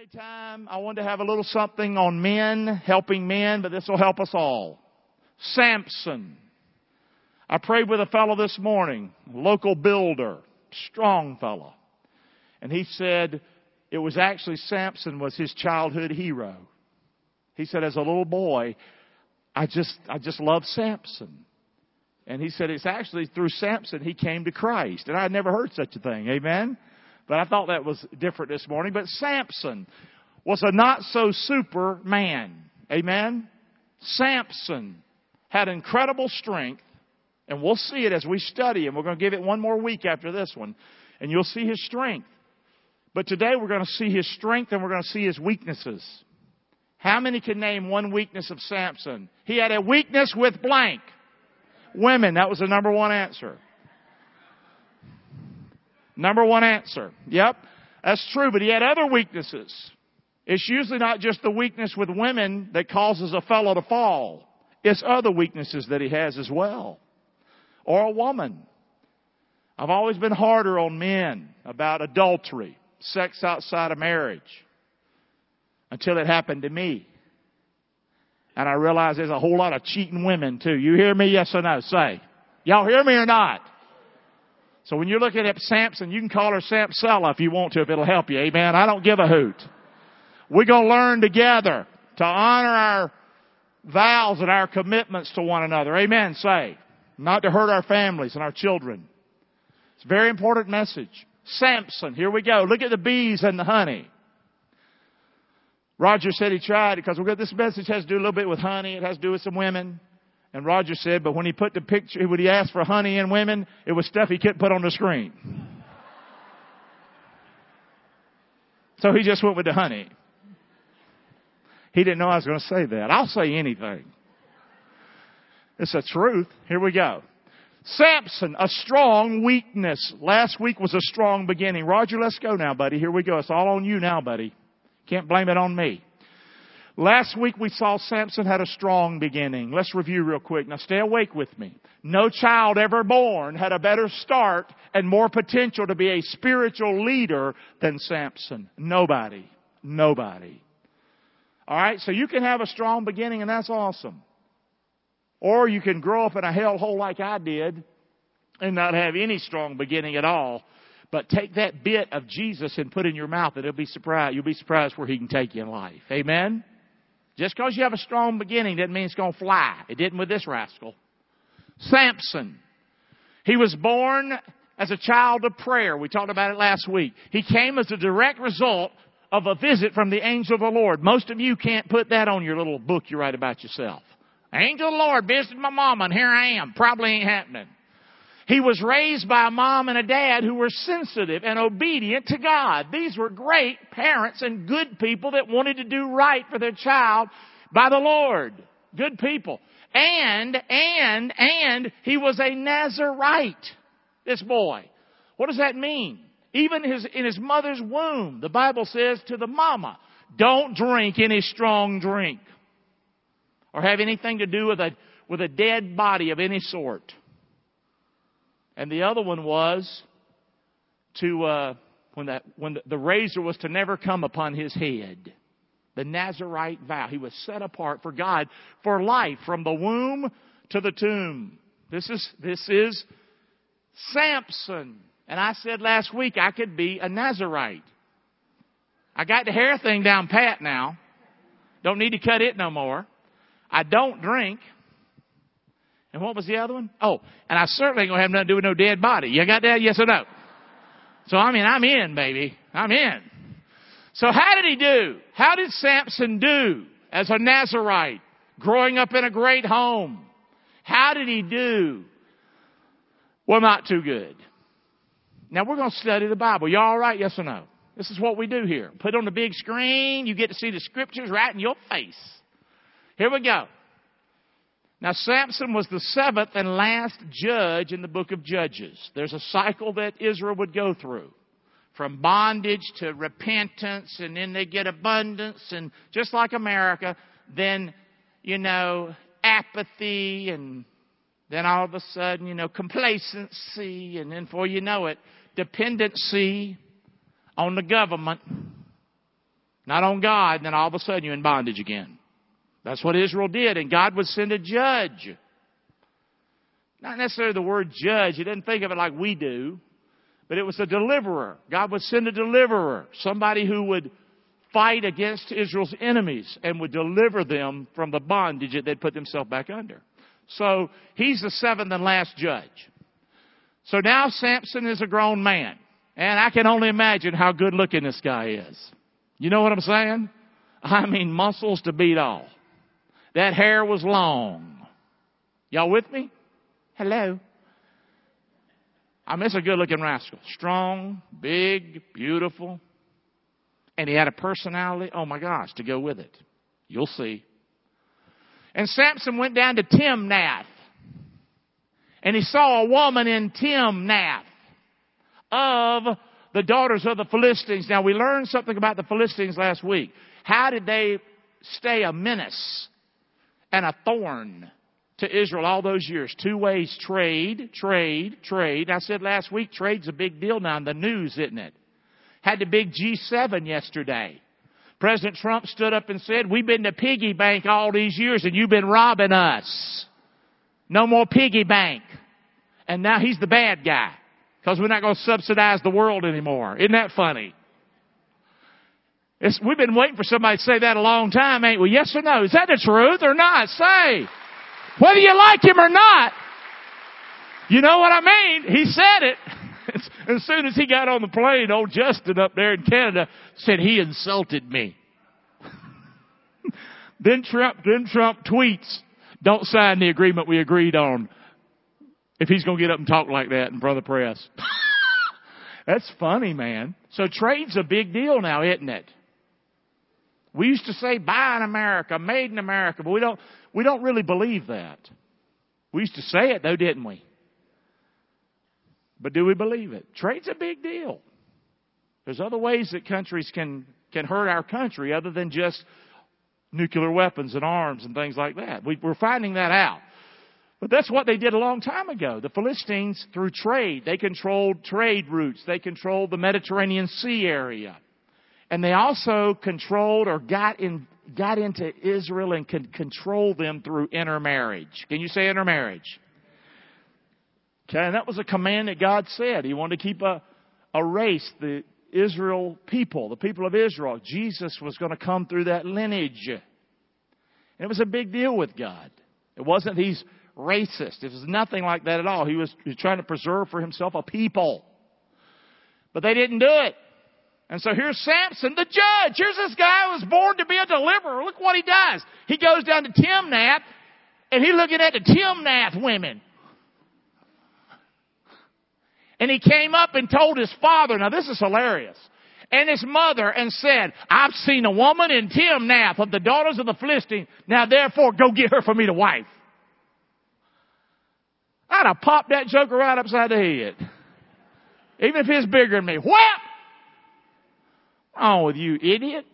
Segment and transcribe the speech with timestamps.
[0.00, 3.98] Daytime, I wanted to have a little something on men, helping men, but this will
[3.98, 4.80] help us all.
[5.38, 6.36] Samson.
[7.48, 10.38] I prayed with a fellow this morning, local builder,
[10.88, 11.74] strong fellow.
[12.60, 13.40] And he said
[13.92, 16.56] it was actually Samson was his childhood hero.
[17.54, 18.74] He said as a little boy,
[19.54, 21.44] I just, I just loved Samson.
[22.26, 25.06] And he said it's actually through Samson he came to Christ.
[25.06, 26.28] And I had never heard such a thing.
[26.28, 26.78] Amen?
[27.26, 28.92] But I thought that was different this morning.
[28.92, 29.86] But Samson
[30.44, 32.70] was a not so super man.
[32.92, 33.48] Amen?
[34.00, 35.02] Samson
[35.48, 36.82] had incredible strength.
[37.46, 38.94] And we'll see it as we study him.
[38.94, 40.74] We're going to give it one more week after this one.
[41.20, 42.26] And you'll see his strength.
[43.14, 46.02] But today we're going to see his strength and we're going to see his weaknesses.
[46.96, 49.28] How many can name one weakness of Samson?
[49.44, 51.02] He had a weakness with blank.
[51.94, 53.58] Women, that was the number one answer.
[56.16, 57.12] Number one answer.
[57.28, 57.56] Yep,
[58.02, 59.72] that's true, but he had other weaknesses.
[60.46, 64.46] It's usually not just the weakness with women that causes a fellow to fall.
[64.82, 66.98] It's other weaknesses that he has as well.
[67.84, 68.62] Or a woman.
[69.78, 74.42] I've always been harder on men about adultery, sex outside of marriage,
[75.90, 77.08] until it happened to me.
[78.54, 80.74] And I realize there's a whole lot of cheating women too.
[80.74, 81.26] You hear me?
[81.26, 81.80] Yes or no?
[81.80, 82.20] Say.
[82.62, 83.62] Y'all hear me or not?
[84.84, 87.82] So when you're looking at Samson, you can call her Samsella if you want to,
[87.82, 88.38] if it'll help you.
[88.38, 88.76] Amen.
[88.76, 89.56] I don't give a hoot.
[90.50, 91.86] We're going to learn together
[92.18, 93.12] to honor our
[93.84, 95.96] vows and our commitments to one another.
[95.96, 96.34] Amen.
[96.34, 96.76] Say.
[97.16, 99.08] Not to hurt our families and our children.
[99.96, 101.26] It's a very important message.
[101.44, 102.66] Samson, here we go.
[102.68, 104.08] Look at the bees and the honey.
[105.96, 108.58] Roger said he tried it because this message has to do a little bit with
[108.58, 108.96] honey.
[108.96, 110.00] It has to do with some women.
[110.54, 113.28] And Roger said, but when he put the picture, when he asked for honey and
[113.28, 115.32] women, it was stuff he couldn't put on the screen.
[119.00, 120.08] So he just went with the honey.
[121.92, 123.10] He didn't know I was going to say that.
[123.10, 124.04] I'll say anything.
[125.78, 126.46] It's a truth.
[126.68, 127.22] Here we go.
[127.84, 130.14] Samson, a strong weakness.
[130.20, 131.84] Last week was a strong beginning.
[131.84, 133.00] Roger, let's go now, buddy.
[133.00, 133.38] Here we go.
[133.38, 134.54] It's all on you now, buddy.
[135.08, 136.02] Can't blame it on me.
[136.96, 139.72] Last week we saw Samson had a strong beginning.
[139.72, 140.68] Let's review real quick.
[140.68, 141.76] Now stay awake with me.
[142.04, 147.04] No child ever born had a better start and more potential to be a spiritual
[147.04, 148.70] leader than Samson.
[148.76, 149.48] Nobody.
[149.82, 150.62] Nobody.
[151.68, 154.22] Alright, so you can have a strong beginning and that's awesome.
[155.40, 157.82] Or you can grow up in a hellhole like I did
[158.60, 160.62] and not have any strong beginning at all
[161.10, 163.86] but take that bit of Jesus and put it in your mouth and it'll be
[163.86, 164.34] surprised.
[164.34, 166.02] You'll be surprised where he can take you in life.
[166.10, 166.64] Amen?
[167.36, 169.82] Just because you have a strong beginning doesn't mean it's going to fly.
[169.88, 170.94] It didn't with this rascal.
[171.78, 172.58] Samson.
[173.44, 174.32] He was born
[174.78, 175.96] as a child of prayer.
[175.96, 177.12] We talked about it last week.
[177.30, 178.92] He came as a direct result
[179.32, 181.02] of a visit from the angel of the Lord.
[181.02, 184.02] Most of you can't put that on your little book you write about yourself.
[184.52, 186.72] Angel of the Lord visited my mama and here I am.
[186.74, 187.66] Probably ain't happening.
[188.46, 192.38] He was raised by a mom and a dad who were sensitive and obedient to
[192.38, 192.86] God.
[192.92, 197.28] These were great parents and good people that wanted to do right for their child
[197.72, 198.52] by the Lord.
[198.94, 199.60] Good people.
[199.94, 203.56] And, and, and he was a Nazarite.
[204.26, 204.90] This boy.
[205.36, 206.20] What does that mean?
[206.52, 209.98] Even his, in his mother's womb, the Bible says to the mama,
[210.36, 212.40] don't drink any strong drink
[213.72, 214.90] or have anything to do with a,
[215.28, 217.12] with a dead body of any sort.
[218.76, 220.02] And the other one was
[221.20, 221.74] to, uh,
[222.14, 225.32] when, that, when the, razor was to never come upon his head.
[225.94, 227.06] The Nazarite vow.
[227.08, 228.48] He was set apart for God
[228.82, 230.30] for life from the womb
[230.70, 231.58] to the tomb.
[231.90, 233.04] This is, this is
[234.10, 234.98] Samson.
[235.28, 237.84] And I said last week I could be a Nazarite.
[239.14, 240.98] I got the hair thing down pat now.
[241.84, 243.06] Don't need to cut it no more.
[243.70, 244.58] I don't drink.
[246.14, 246.90] And what was the other one?
[247.00, 247.20] Oh,
[247.50, 249.28] and I certainly ain't gonna have nothing to do with no dead body.
[249.28, 249.82] You got that?
[249.82, 250.22] Yes or no?
[251.26, 252.56] So I mean, I'm in, baby.
[252.72, 253.20] I'm in.
[254.12, 255.18] So how did he do?
[255.34, 258.20] How did Samson do as a Nazarite,
[258.60, 260.24] growing up in a great home?
[260.84, 262.04] How did he do?
[263.46, 264.36] Well, not too good.
[265.50, 266.68] Now we're going to study the Bible.
[266.68, 267.18] You all right?
[267.18, 267.64] Yes or no?
[267.96, 268.92] This is what we do here.
[269.00, 270.26] Put on the big screen.
[270.26, 272.16] You get to see the scriptures right in your face.
[273.16, 273.66] Here we go.
[275.04, 278.98] Now, Samson was the seventh and last judge in the book of Judges.
[279.14, 281.30] There's a cycle that Israel would go through
[281.94, 287.18] from bondage to repentance, and then they get abundance, and just like America,
[287.54, 287.92] then,
[288.42, 290.86] you know, apathy, and
[291.50, 295.18] then all of a sudden, you know, complacency, and then before you know it,
[295.54, 296.78] dependency
[297.58, 298.40] on the government.
[299.86, 302.18] not on God, and then all of a sudden you're in bondage again.
[302.84, 305.34] That's what Israel did, and God would send a judge.
[307.00, 308.36] Not necessarily the word judge.
[308.36, 309.80] He didn't think of it like we do,
[310.48, 311.56] but it was a deliverer.
[311.70, 314.10] God would send a deliverer, somebody who would
[314.72, 319.48] fight against Israel's enemies and would deliver them from the bondage that they'd put themselves
[319.48, 320.02] back under.
[320.48, 322.90] So he's the seventh and last judge.
[323.84, 325.78] So now Samson is a grown man.
[326.16, 328.90] And I can only imagine how good looking this guy is.
[329.38, 330.30] You know what I'm saying?
[330.82, 332.46] I mean muscles to beat all.
[333.34, 334.86] That hair was long.
[335.70, 336.30] Y'all with me?
[336.94, 337.40] Hello.
[339.26, 340.38] I miss a good looking rascal.
[340.52, 342.78] Strong, big, beautiful.
[343.96, 346.36] And he had a personality, oh my gosh, to go with it.
[346.88, 347.44] You'll see.
[348.74, 350.66] And Samson went down to Timnath.
[352.22, 354.42] And he saw a woman in Timnath
[355.50, 356.04] of
[356.52, 357.86] the daughters of the Philistines.
[357.88, 360.12] Now we learned something about the Philistines last week.
[360.42, 361.18] How did they
[361.62, 362.88] stay a menace
[363.74, 364.70] and a thorn
[365.18, 366.34] to Israel all those years?
[366.40, 368.90] Two ways, trade, trade, trade.
[368.90, 371.74] I said last week, trade's a big deal now in the news, isn't it?
[372.42, 374.40] Had the big G7 yesterday.
[375.00, 378.54] President Trump stood up and said, we've been to piggy bank all these years and
[378.54, 380.06] you've been robbing us.
[380.88, 382.02] No more piggy bank.
[382.86, 384.12] And now he's the bad guy.
[384.60, 386.76] Because we're not going to subsidize the world anymore.
[386.76, 387.54] Isn't that funny?
[389.44, 391.90] It's, we've been waiting for somebody to say that a long time, ain't we?
[391.90, 392.44] Yes or no?
[392.44, 393.68] Is that the truth or not?
[393.68, 394.26] Say.
[394.98, 396.32] Whether you like him or not.
[397.68, 398.62] You know what I mean?
[398.74, 399.36] He said it.
[400.34, 403.80] as soon as he got on the plane, old Justin up there in Canada said
[403.80, 404.96] he insulted me.
[407.20, 409.00] then Trump, then Trump tweets,
[409.42, 411.28] don't sign the agreement we agreed on
[412.40, 414.42] if he's going to get up and talk like that in front of the press.
[415.86, 416.94] That's funny, man.
[417.10, 419.10] So trade's a big deal now, isn't it?
[420.54, 423.40] We used to say buy in America, made in America, but we don't,
[423.72, 424.98] we don't really believe that.
[425.92, 427.24] We used to say it though, didn't we?
[429.20, 430.06] But do we believe it?
[430.14, 431.20] Trade's a big deal.
[432.24, 435.84] There's other ways that countries can, can hurt our country other than just
[436.72, 438.84] nuclear weapons and arms and things like that.
[438.84, 440.00] We, we're finding that out.
[440.80, 442.40] But that's what they did a long time ago.
[442.40, 445.62] The Philistines, through trade, they controlled trade routes.
[445.66, 447.96] They controlled the Mediterranean Sea area.
[448.70, 451.06] And they also controlled or got in,
[451.36, 455.06] got into Israel and could control them through intermarriage.
[455.08, 456.20] Can you say intermarriage?
[457.88, 459.64] Okay, and that was a command that God said.
[459.64, 460.42] He wanted to keep a,
[460.94, 464.20] a race, the Israel people, the people of Israel.
[464.24, 466.48] Jesus was going to come through that lineage.
[466.48, 466.62] And
[467.78, 469.10] it was a big deal with God.
[469.56, 470.22] It wasn't he's
[470.56, 471.22] racist.
[471.22, 472.46] It was nothing like that at all.
[472.46, 474.84] He was, he was trying to preserve for himself a people.
[476.12, 476.94] But they didn't do it.
[477.70, 479.34] And so here's Samson, the judge.
[479.36, 481.44] Here's this guy who was born to be a deliverer.
[481.44, 482.22] Look what he does.
[482.46, 483.80] He goes down to Timnath
[484.52, 486.40] and he's looking at the Timnath women.
[489.40, 492.16] And he came up and told his father, now this is hilarious,
[492.70, 496.86] and his mother and said, I've seen a woman in Timnath of the daughters of
[496.86, 497.48] the Philistines.
[497.66, 499.46] Now therefore go get her for me to wife.
[501.90, 504.10] I'd have popped that joker right upside the head.
[505.18, 506.16] Even if he's bigger than me.
[506.16, 506.60] Whap!
[508.40, 509.46] With you, idiot.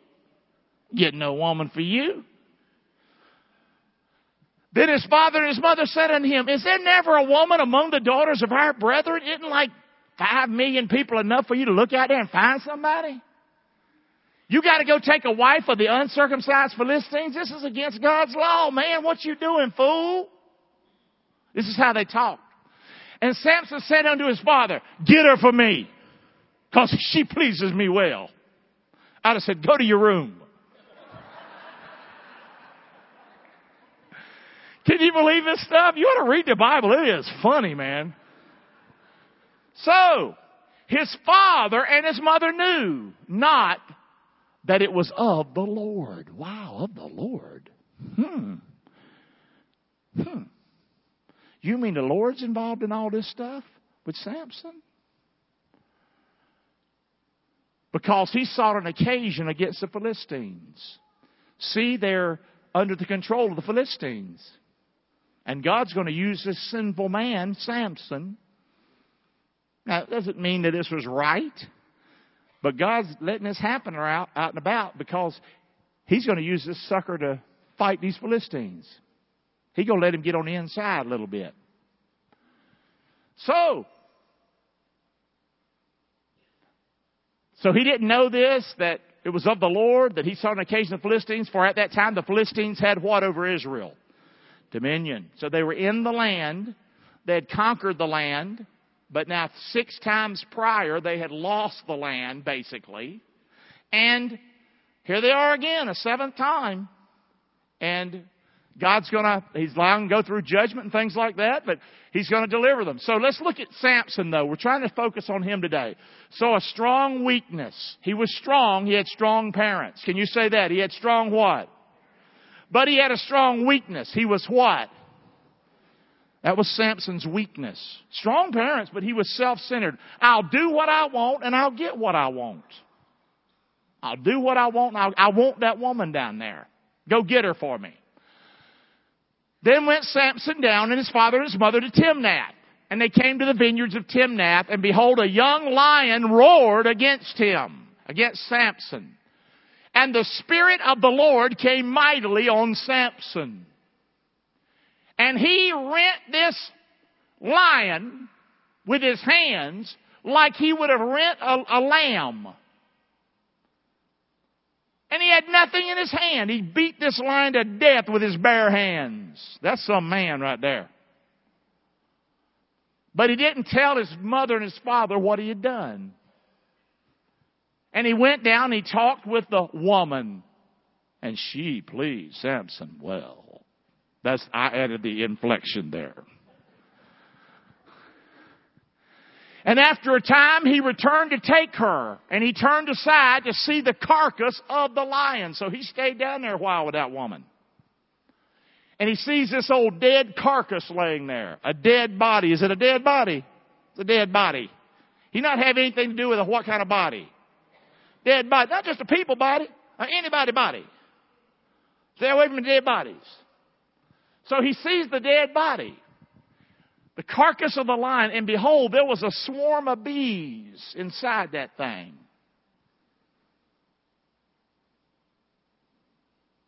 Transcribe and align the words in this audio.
Get 0.95 1.15
no 1.15 1.35
woman 1.35 1.71
for 1.73 1.81
you. 1.81 2.25
Then 4.73 4.89
his 4.89 5.05
father 5.07 5.39
and 5.39 5.49
his 5.49 5.61
mother 5.61 5.83
said 5.85 6.11
unto 6.11 6.29
him, 6.29 6.49
Is 6.49 6.63
there 6.63 6.83
never 6.83 7.17
a 7.17 7.25
woman 7.25 7.61
among 7.61 7.91
the 7.91 8.01
daughters 8.01 8.43
of 8.43 8.53
our 8.53 8.73
brethren? 8.73 9.23
Isn't 9.23 9.49
like 9.49 9.71
five 10.19 10.49
million 10.49 10.89
people 10.89 11.19
enough 11.19 11.47
for 11.47 11.55
you 11.55 11.67
to 11.67 11.73
look 11.73 11.93
out 11.93 12.09
there 12.09 12.21
and 12.21 12.31
find 12.31 12.61
somebody? 12.63 13.21
You 14.49 14.63
gotta 14.63 14.85
go 14.85 14.99
take 14.99 15.25
a 15.25 15.33
wife 15.33 15.65
of 15.69 15.79
the 15.79 15.87
uncircumcised 15.87 16.75
Philistines? 16.77 17.35
This 17.35 17.51
is 17.51 17.65
against 17.65 18.03
God's 18.03 18.35
law, 18.35 18.71
man. 18.71 19.05
What 19.05 19.25
you 19.25 19.37
doing, 19.37 19.73
fool? 19.77 20.29
This 21.55 21.67
is 21.67 21.77
how 21.77 21.93
they 21.93 22.05
talked. 22.05 22.43
And 23.23 23.37
Samson 23.37 23.81
said 23.81 24.07
unto 24.07 24.27
his 24.27 24.41
father, 24.41 24.81
get 25.05 25.25
her 25.25 25.37
for 25.37 25.53
me, 25.53 25.89
cause 26.73 26.95
she 27.13 27.25
pleases 27.25 27.73
me 27.73 27.89
well. 27.89 28.31
I'd 29.23 29.35
have 29.35 29.43
said, 29.43 29.67
go 29.67 29.77
to 29.77 29.85
your 29.85 29.99
room. 29.99 30.41
Can 34.87 35.01
you 35.01 35.13
believe 35.13 35.45
this 35.45 35.63
stuff? 35.67 35.95
You 35.97 36.07
ought 36.07 36.25
to 36.25 36.31
read 36.31 36.47
the 36.47 36.57
Bible. 36.57 36.93
It 36.93 37.09
is 37.21 37.31
funny, 37.43 37.75
man. 37.75 38.15
So, 39.75 40.35
his 40.87 41.15
father 41.25 41.85
and 41.85 42.07
his 42.07 42.21
mother 42.23 42.53
knew 42.53 43.13
not 43.29 43.79
that 44.65 44.83
it 44.83 44.93
was 44.93 45.13
of 45.17 45.55
the 45.55 45.61
Lord. 45.61 46.35
Wow, 46.37 46.79
of 46.81 46.95
the 46.95 47.07
Lord. 47.07 47.71
Hmm. 48.17 48.55
Hmm. 50.21 50.43
You 51.61 51.79
mean 51.79 51.95
the 51.95 52.03
Lord's 52.03 52.43
involved 52.43 52.83
in 52.83 52.91
all 52.91 53.11
this 53.11 53.31
stuff 53.31 53.65
with 54.07 54.17
Samson? 54.17 54.83
Because 57.93 58.31
he 58.33 58.45
sought 58.45 58.77
an 58.77 58.87
occasion 58.87 59.49
against 59.49 59.81
the 59.81 59.89
Philistines. 59.89 60.99
See, 61.59 61.97
they're 61.97 62.41
under 62.75 62.95
the 62.95 63.05
control 63.05 63.51
of 63.51 63.57
the 63.57 63.63
Philistines. 63.63 64.49
And 65.45 65.65
God's 65.65 65.93
going 65.93 66.07
to 66.07 66.13
use 66.13 66.43
this 66.45 66.71
sinful 66.71 67.09
man, 67.09 67.55
Samson. 67.55 68.37
Now, 69.87 70.03
it 70.03 70.11
doesn't 70.11 70.39
mean 70.39 70.63
that 70.63 70.73
this 70.73 70.91
was 70.91 71.07
right, 71.07 71.59
but 72.63 72.77
God's 72.77 73.09
letting 73.21 73.45
this 73.45 73.59
happen 73.59 73.97
out, 73.97 74.29
out 74.37 74.51
and 74.51 74.59
about 74.59 74.99
because 74.99 75.39
He's 76.05 76.27
going 76.27 76.39
to 76.39 76.45
use 76.45 76.65
this 76.67 76.89
sucker 76.89 77.17
to 77.19 77.41
fight 77.79 78.01
these 78.01 78.17
Philistines. 78.19 78.87
He's 79.75 79.87
gonna 79.87 80.01
let 80.01 80.15
him 80.15 80.23
get 80.23 80.35
on 80.35 80.45
the 80.45 80.55
inside 80.55 81.07
a 81.07 81.09
little 81.09 81.27
bit. 81.27 81.55
So, 83.39 83.87
so 87.61 87.73
he 87.73 87.85
didn't 87.85 88.09
know 88.09 88.29
this, 88.29 88.65
that 88.79 89.01
it 89.25 89.31
was 89.31 89.47
of 89.47 89.61
the 89.61 89.67
Lord 89.67 90.17
that 90.17 90.25
he 90.25 90.35
saw 90.35 90.53
an 90.53 90.59
occasion 90.59 90.93
the 90.93 90.99
Philistines, 90.99 91.49
for 91.49 91.67
at 91.67 91.77
that 91.77 91.93
time 91.93 92.15
the 92.15 92.23
Philistines 92.23 92.81
had 92.81 93.03
what 93.03 93.23
over 93.23 93.47
Israel? 93.47 93.95
Dominion. 94.71 95.31
So 95.39 95.49
they 95.49 95.63
were 95.63 95.73
in 95.73 96.05
the 96.05 96.13
land, 96.13 96.75
they 97.27 97.35
had 97.35 97.51
conquered 97.51 97.99
the 97.99 98.07
land, 98.07 98.67
but 99.11 99.29
now 99.29 99.51
six 99.71 99.99
times 99.99 100.45
prior 100.53 101.01
they 101.01 101.19
had 101.19 101.31
lost 101.31 101.83
the 101.87 101.95
land, 101.95 102.45
basically. 102.45 103.21
And 103.93 104.39
here 105.05 105.21
they 105.21 105.33
are 105.33 105.53
again, 105.53 105.89
a 105.89 105.95
seventh 105.95 106.37
time. 106.37 106.89
And 107.81 108.25
God's 108.81 109.11
gonna, 109.11 109.45
He's 109.55 109.75
allowing 109.77 110.03
them 110.03 110.09
to 110.09 110.15
go 110.17 110.23
through 110.27 110.43
judgment 110.43 110.85
and 110.85 110.93
things 110.93 111.15
like 111.15 111.37
that, 111.37 111.65
but 111.67 111.79
He's 112.13 112.29
gonna 112.29 112.47
deliver 112.47 112.85
them. 112.85 112.99
So 112.99 113.15
let's 113.15 113.41
look 113.41 113.61
at 113.61 113.69
Samson 113.79 114.31
though. 114.31 114.47
We're 114.47 114.57
trying 114.57 114.83
to 114.83 114.89
focus 114.95 115.27
on 115.29 115.43
him 115.43 115.63
today. 115.63 115.97
So 116.33 116.55
a 116.57 116.61
strong 116.61 117.25
weakness. 117.25 117.97
He 118.01 118.15
was 118.15 118.35
strong, 118.37 118.87
he 118.87 118.95
had 118.95 119.07
strong 119.07 119.53
parents. 119.53 120.03
Can 120.05 120.17
you 120.17 120.27
say 120.27 120.49
that? 120.49 120.71
He 120.71 120.79
had 120.79 120.93
strong 120.93 121.31
what? 121.31 121.69
But 122.71 122.89
he 122.89 122.99
had 122.99 123.11
a 123.11 123.17
strong 123.17 123.67
weakness. 123.67 124.11
He 124.13 124.25
was 124.25 124.45
what? 124.49 124.89
That 126.43 126.57
was 126.57 126.69
Samson's 126.75 127.27
weakness. 127.27 127.79
Strong 128.13 128.53
parents, 128.53 128.91
but 128.95 129.03
he 129.03 129.13
was 129.13 129.31
self-centered. 129.37 129.99
I'll 130.21 130.45
do 130.45 130.71
what 130.71 130.89
I 130.89 131.07
want 131.07 131.45
and 131.45 131.55
I'll 131.55 131.71
get 131.71 131.97
what 131.97 132.15
I 132.15 132.29
want. 132.29 132.65
I'll 134.03 134.17
do 134.17 134.41
what 134.41 134.57
I 134.57 134.69
want 134.69 134.95
and 134.95 135.03
I'll, 135.03 135.15
I 135.17 135.37
want 135.37 135.61
that 135.61 135.79
woman 135.79 136.13
down 136.13 136.39
there. 136.39 136.67
Go 137.09 137.23
get 137.23 137.45
her 137.45 137.55
for 137.55 137.79
me. 137.79 137.95
Then 139.63 139.87
went 139.87 140.05
Samson 140.05 140.61
down 140.61 140.91
and 140.91 140.99
his 140.99 141.11
father 141.11 141.39
and 141.39 141.51
his 141.51 141.59
mother 141.59 141.81
to 141.81 141.91
Timnath. 141.91 142.55
And 142.91 143.01
they 143.01 143.09
came 143.09 143.39
to 143.39 143.45
the 143.45 143.55
vineyards 143.55 143.95
of 143.95 144.09
Timnath, 144.09 144.67
and 144.69 144.83
behold, 144.83 145.21
a 145.21 145.29
young 145.29 145.71
lion 145.71 146.31
roared 146.31 146.87
against 146.89 147.39
him, 147.39 147.87
against 148.07 148.49
Samson. 148.49 149.17
And 149.95 150.15
the 150.15 150.25
Spirit 150.25 150.81
of 150.85 151.01
the 151.01 151.09
Lord 151.09 151.57
came 151.57 151.89
mightily 151.89 152.49
on 152.49 152.75
Samson. 152.75 153.67
And 155.19 155.39
he 155.39 155.73
rent 155.73 156.21
this 156.33 156.71
lion 157.41 158.29
with 158.87 159.03
his 159.03 159.21
hands 159.23 159.95
like 160.25 160.55
he 160.55 160.73
would 160.73 160.91
have 160.91 161.01
rent 161.01 161.39
a, 161.41 161.59
a 161.69 161.81
lamb. 161.81 162.49
And 165.11 165.21
he 165.21 165.31
had 165.31 165.45
nothing 165.49 165.89
in 165.89 165.99
his 165.99 166.13
hand. 166.13 166.51
He 166.51 166.63
beat 166.63 167.01
this 167.01 167.19
lion 167.19 167.55
to 167.55 167.65
death 167.65 168.09
with 168.09 168.23
his 168.23 168.37
bare 168.37 168.71
hands. 168.71 169.59
That's 169.61 169.85
some 169.85 170.09
man 170.09 170.41
right 170.41 170.61
there. 170.61 170.89
But 173.15 173.31
he 173.31 173.37
didn't 173.37 173.67
tell 173.67 173.97
his 173.97 174.13
mother 174.21 174.55
and 174.55 174.65
his 174.65 174.79
father 174.85 175.19
what 175.19 175.41
he 175.41 175.49
had 175.49 175.63
done. 175.63 176.15
And 177.93 178.07
he 178.07 178.15
went 178.15 178.45
down 178.45 178.73
and 178.73 178.75
he 178.75 178.83
talked 178.83 179.27
with 179.27 179.47
the 179.51 179.67
woman. 179.75 180.45
And 181.23 181.37
she 181.37 181.81
pleased 181.81 182.37
Samson 182.37 182.97
well. 183.03 183.63
That's, 184.23 184.47
I 184.55 184.69
added 184.69 185.03
the 185.03 185.25
inflection 185.25 185.91
there. 185.91 186.15
And 189.65 189.79
after 189.79 190.17
a 190.17 190.21
time, 190.21 190.65
he 190.65 190.81
returned 190.81 191.33
to 191.33 191.39
take 191.39 191.75
her, 191.75 192.19
and 192.31 192.43
he 192.43 192.53
turned 192.53 192.89
aside 192.89 193.45
to 193.45 193.53
see 193.53 193.83
the 193.83 193.93
carcass 193.93 194.61
of 194.69 194.95
the 194.95 195.05
lion. 195.05 195.55
So 195.55 195.69
he 195.69 195.83
stayed 195.83 196.19
down 196.19 196.43
there 196.43 196.55
a 196.55 196.59
while 196.59 196.87
with 196.87 196.95
that 196.95 197.11
woman. 197.11 197.45
And 198.99 199.09
he 199.09 199.15
sees 199.15 199.51
this 199.51 199.71
old 199.71 200.01
dead 200.01 200.35
carcass 200.37 200.91
laying 200.91 201.27
there. 201.27 201.59
A 201.65 201.75
dead 201.75 202.19
body. 202.19 202.53
Is 202.53 202.63
it 202.63 202.71
a 202.71 202.77
dead 202.77 203.05
body? 203.05 203.45
It's 203.93 204.01
a 204.01 204.05
dead 204.05 204.33
body. 204.33 204.71
He 205.31 205.41
not 205.41 205.59
have 205.59 205.77
anything 205.77 206.11
to 206.11 206.17
do 206.17 206.29
with 206.29 206.39
a 206.39 206.45
what 206.45 206.67
kind 206.67 206.83
of 206.83 206.89
body? 206.89 207.29
Dead 208.25 208.49
body. 208.49 208.71
Not 208.71 208.85
just 208.85 209.01
a 209.01 209.05
people 209.05 209.37
body, 209.37 209.69
or 209.99 210.07
anybody 210.07 210.53
body. 210.53 210.85
Stay 212.17 212.31
away 212.31 212.47
from 212.47 212.57
the 212.57 212.63
dead 212.63 212.85
bodies. 212.85 213.17
So 214.47 214.61
he 214.63 214.73
sees 214.73 215.09
the 215.11 215.21
dead 215.21 215.55
body 215.55 215.99
the 217.21 217.35
carcass 217.35 217.77
of 217.77 217.87
the 217.87 217.97
lion, 217.97 218.31
and 218.31 218.47
behold, 218.47 218.93
there 218.93 219.05
was 219.05 219.23
a 219.23 219.31
swarm 219.31 219.89
of 219.89 220.03
bees 220.03 220.95
inside 220.97 221.53
that 221.53 221.77
thing. 221.77 222.15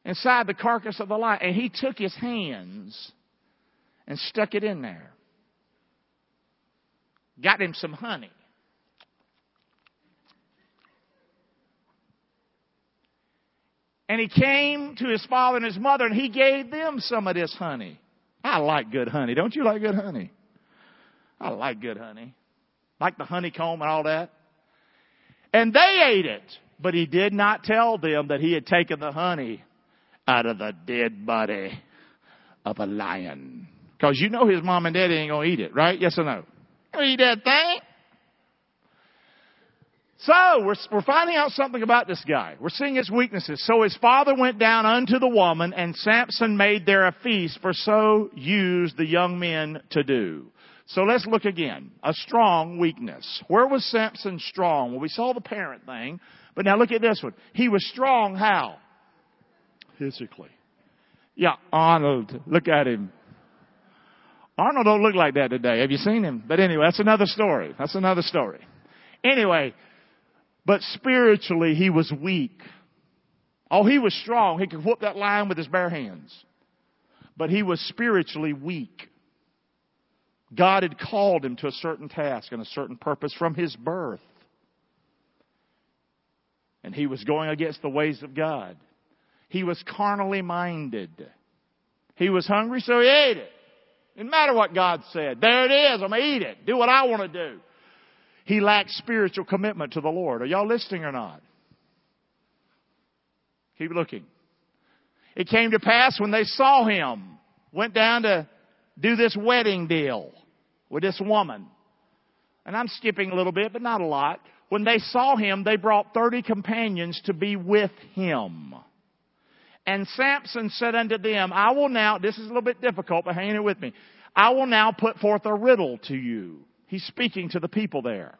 Inside 0.04 0.46
the 0.46 0.52
carcass 0.52 1.00
of 1.00 1.08
the 1.08 1.16
lion. 1.16 1.38
And 1.40 1.56
he 1.56 1.70
took 1.70 1.96
his 1.96 2.14
hands 2.14 3.12
and 4.06 4.18
stuck 4.18 4.54
it 4.54 4.62
in 4.62 4.82
there. 4.82 5.14
Got 7.42 7.62
him 7.62 7.72
some 7.72 7.94
honey. 7.94 8.30
And 14.06 14.20
he 14.20 14.28
came 14.28 14.96
to 14.96 15.06
his 15.06 15.24
father 15.30 15.56
and 15.56 15.64
his 15.64 15.78
mother 15.78 16.04
and 16.04 16.14
he 16.14 16.28
gave 16.28 16.70
them 16.70 16.98
some 16.98 17.26
of 17.26 17.36
this 17.36 17.54
honey. 17.58 17.98
I 18.44 18.58
like 18.58 18.92
good 18.92 19.08
honey. 19.08 19.32
Don't 19.32 19.56
you 19.56 19.64
like 19.64 19.80
good 19.80 19.94
honey? 19.94 20.30
I 21.42 21.50
like 21.50 21.80
good 21.80 21.98
honey. 21.98 22.34
Like 23.00 23.18
the 23.18 23.24
honeycomb 23.24 23.82
and 23.82 23.90
all 23.90 24.04
that. 24.04 24.30
And 25.52 25.74
they 25.74 26.02
ate 26.06 26.26
it. 26.26 26.42
But 26.80 26.94
he 26.94 27.06
did 27.06 27.32
not 27.32 27.64
tell 27.64 27.98
them 27.98 28.28
that 28.28 28.40
he 28.40 28.52
had 28.52 28.66
taken 28.66 29.00
the 29.00 29.12
honey 29.12 29.62
out 30.26 30.46
of 30.46 30.58
the 30.58 30.72
dead 30.86 31.26
body 31.26 31.72
of 32.64 32.78
a 32.78 32.86
lion. 32.86 33.68
Cause 34.00 34.18
you 34.20 34.30
know 34.30 34.48
his 34.48 34.62
mom 34.62 34.86
and 34.86 34.94
daddy 34.94 35.14
ain't 35.14 35.30
gonna 35.30 35.46
eat 35.46 35.60
it, 35.60 35.74
right? 35.74 36.00
Yes 36.00 36.18
or 36.18 36.24
no? 36.24 36.44
Eat 37.00 37.18
that 37.18 37.44
thing. 37.44 37.80
So 40.18 40.64
we're, 40.64 40.76
we're 40.92 41.02
finding 41.02 41.34
out 41.34 41.50
something 41.50 41.82
about 41.82 42.06
this 42.06 42.22
guy. 42.28 42.54
We're 42.60 42.68
seeing 42.68 42.94
his 42.94 43.10
weaknesses. 43.10 43.64
So 43.66 43.82
his 43.82 43.96
father 43.96 44.34
went 44.36 44.58
down 44.58 44.86
unto 44.86 45.18
the 45.18 45.28
woman 45.28 45.72
and 45.72 45.96
Samson 45.96 46.56
made 46.56 46.86
there 46.86 47.06
a 47.06 47.16
feast 47.24 47.58
for 47.60 47.72
so 47.72 48.30
used 48.34 48.96
the 48.96 49.06
young 49.06 49.40
men 49.40 49.82
to 49.90 50.04
do. 50.04 50.46
So 50.86 51.02
let's 51.02 51.26
look 51.26 51.44
again. 51.44 51.92
A 52.02 52.12
strong 52.12 52.78
weakness. 52.78 53.42
Where 53.48 53.66
was 53.66 53.84
Samson 53.90 54.38
strong? 54.38 54.92
Well, 54.92 55.00
we 55.00 55.08
saw 55.08 55.32
the 55.32 55.40
parent 55.40 55.86
thing, 55.86 56.20
but 56.54 56.64
now 56.64 56.76
look 56.76 56.92
at 56.92 57.00
this 57.00 57.20
one. 57.22 57.34
He 57.54 57.68
was 57.68 57.86
strong 57.88 58.34
how? 58.34 58.76
Physically. 59.98 60.50
Yeah, 61.34 61.54
Arnold. 61.72 62.40
Look 62.46 62.68
at 62.68 62.86
him. 62.86 63.12
Arnold 64.58 64.84
don't 64.84 65.02
look 65.02 65.14
like 65.14 65.34
that 65.34 65.48
today. 65.48 65.80
Have 65.80 65.90
you 65.90 65.96
seen 65.96 66.24
him? 66.24 66.42
But 66.46 66.60
anyway, 66.60 66.84
that's 66.84 67.00
another 67.00 67.26
story. 67.26 67.74
That's 67.78 67.94
another 67.94 68.22
story. 68.22 68.60
Anyway, 69.24 69.72
but 70.66 70.82
spiritually 70.82 71.74
he 71.74 71.90
was 71.90 72.12
weak. 72.12 72.60
Oh, 73.70 73.86
he 73.86 73.98
was 73.98 74.12
strong. 74.22 74.58
He 74.58 74.66
could 74.66 74.84
whoop 74.84 75.00
that 75.00 75.16
lion 75.16 75.48
with 75.48 75.56
his 75.56 75.68
bare 75.68 75.88
hands. 75.88 76.36
But 77.36 77.48
he 77.48 77.62
was 77.62 77.80
spiritually 77.80 78.52
weak. 78.52 79.08
God 80.54 80.82
had 80.82 80.98
called 80.98 81.44
him 81.44 81.56
to 81.56 81.66
a 81.66 81.72
certain 81.72 82.08
task 82.08 82.52
and 82.52 82.60
a 82.60 82.66
certain 82.66 82.96
purpose 82.96 83.34
from 83.38 83.54
his 83.54 83.74
birth. 83.76 84.20
And 86.84 86.94
he 86.94 87.06
was 87.06 87.22
going 87.24 87.48
against 87.48 87.80
the 87.80 87.88
ways 87.88 88.22
of 88.22 88.34
God. 88.34 88.76
He 89.48 89.64
was 89.64 89.82
carnally 89.96 90.42
minded. 90.42 91.10
He 92.16 92.28
was 92.28 92.46
hungry, 92.46 92.80
so 92.80 93.00
he 93.00 93.08
ate 93.08 93.36
it. 93.38 93.50
Didn't 94.16 94.30
matter 94.30 94.52
what 94.54 94.74
God 94.74 95.02
said. 95.12 95.40
There 95.40 95.64
it 95.64 95.72
is. 95.72 96.02
I'm 96.02 96.10
going 96.10 96.20
to 96.20 96.26
eat 96.26 96.42
it. 96.42 96.66
Do 96.66 96.76
what 96.76 96.88
I 96.88 97.06
want 97.06 97.32
to 97.32 97.50
do. 97.50 97.60
He 98.44 98.60
lacked 98.60 98.90
spiritual 98.90 99.44
commitment 99.44 99.94
to 99.94 100.00
the 100.00 100.08
Lord. 100.08 100.42
Are 100.42 100.46
y'all 100.46 100.66
listening 100.66 101.04
or 101.04 101.12
not? 101.12 101.40
Keep 103.78 103.92
looking. 103.92 104.24
It 105.34 105.48
came 105.48 105.70
to 105.70 105.78
pass 105.78 106.20
when 106.20 106.30
they 106.30 106.44
saw 106.44 106.84
him, 106.84 107.38
went 107.72 107.94
down 107.94 108.22
to 108.22 108.46
do 109.00 109.16
this 109.16 109.34
wedding 109.38 109.86
deal 109.86 110.32
with 110.92 111.02
this 111.02 111.20
woman. 111.20 111.66
And 112.64 112.76
I'm 112.76 112.86
skipping 112.86 113.32
a 113.32 113.34
little 113.34 113.50
bit, 113.50 113.72
but 113.72 113.82
not 113.82 114.00
a 114.00 114.06
lot. 114.06 114.40
When 114.68 114.84
they 114.84 114.98
saw 114.98 115.36
him, 115.36 115.64
they 115.64 115.76
brought 115.76 116.14
30 116.14 116.42
companions 116.42 117.20
to 117.24 117.32
be 117.32 117.56
with 117.56 117.90
him. 118.14 118.74
And 119.84 120.06
Samson 120.08 120.70
said 120.70 120.94
unto 120.94 121.18
them, 121.18 121.52
I 121.52 121.72
will 121.72 121.88
now, 121.88 122.18
this 122.18 122.38
is 122.38 122.44
a 122.44 122.46
little 122.46 122.62
bit 122.62 122.80
difficult, 122.80 123.24
but 123.24 123.34
hang 123.34 123.50
in 123.50 123.64
with 123.64 123.80
me. 123.80 123.92
I 124.36 124.50
will 124.50 124.66
now 124.66 124.92
put 124.92 125.18
forth 125.18 125.44
a 125.44 125.54
riddle 125.54 125.98
to 126.04 126.14
you. 126.14 126.60
He's 126.86 127.04
speaking 127.04 127.48
to 127.50 127.58
the 127.58 127.68
people 127.68 128.02
there. 128.02 128.38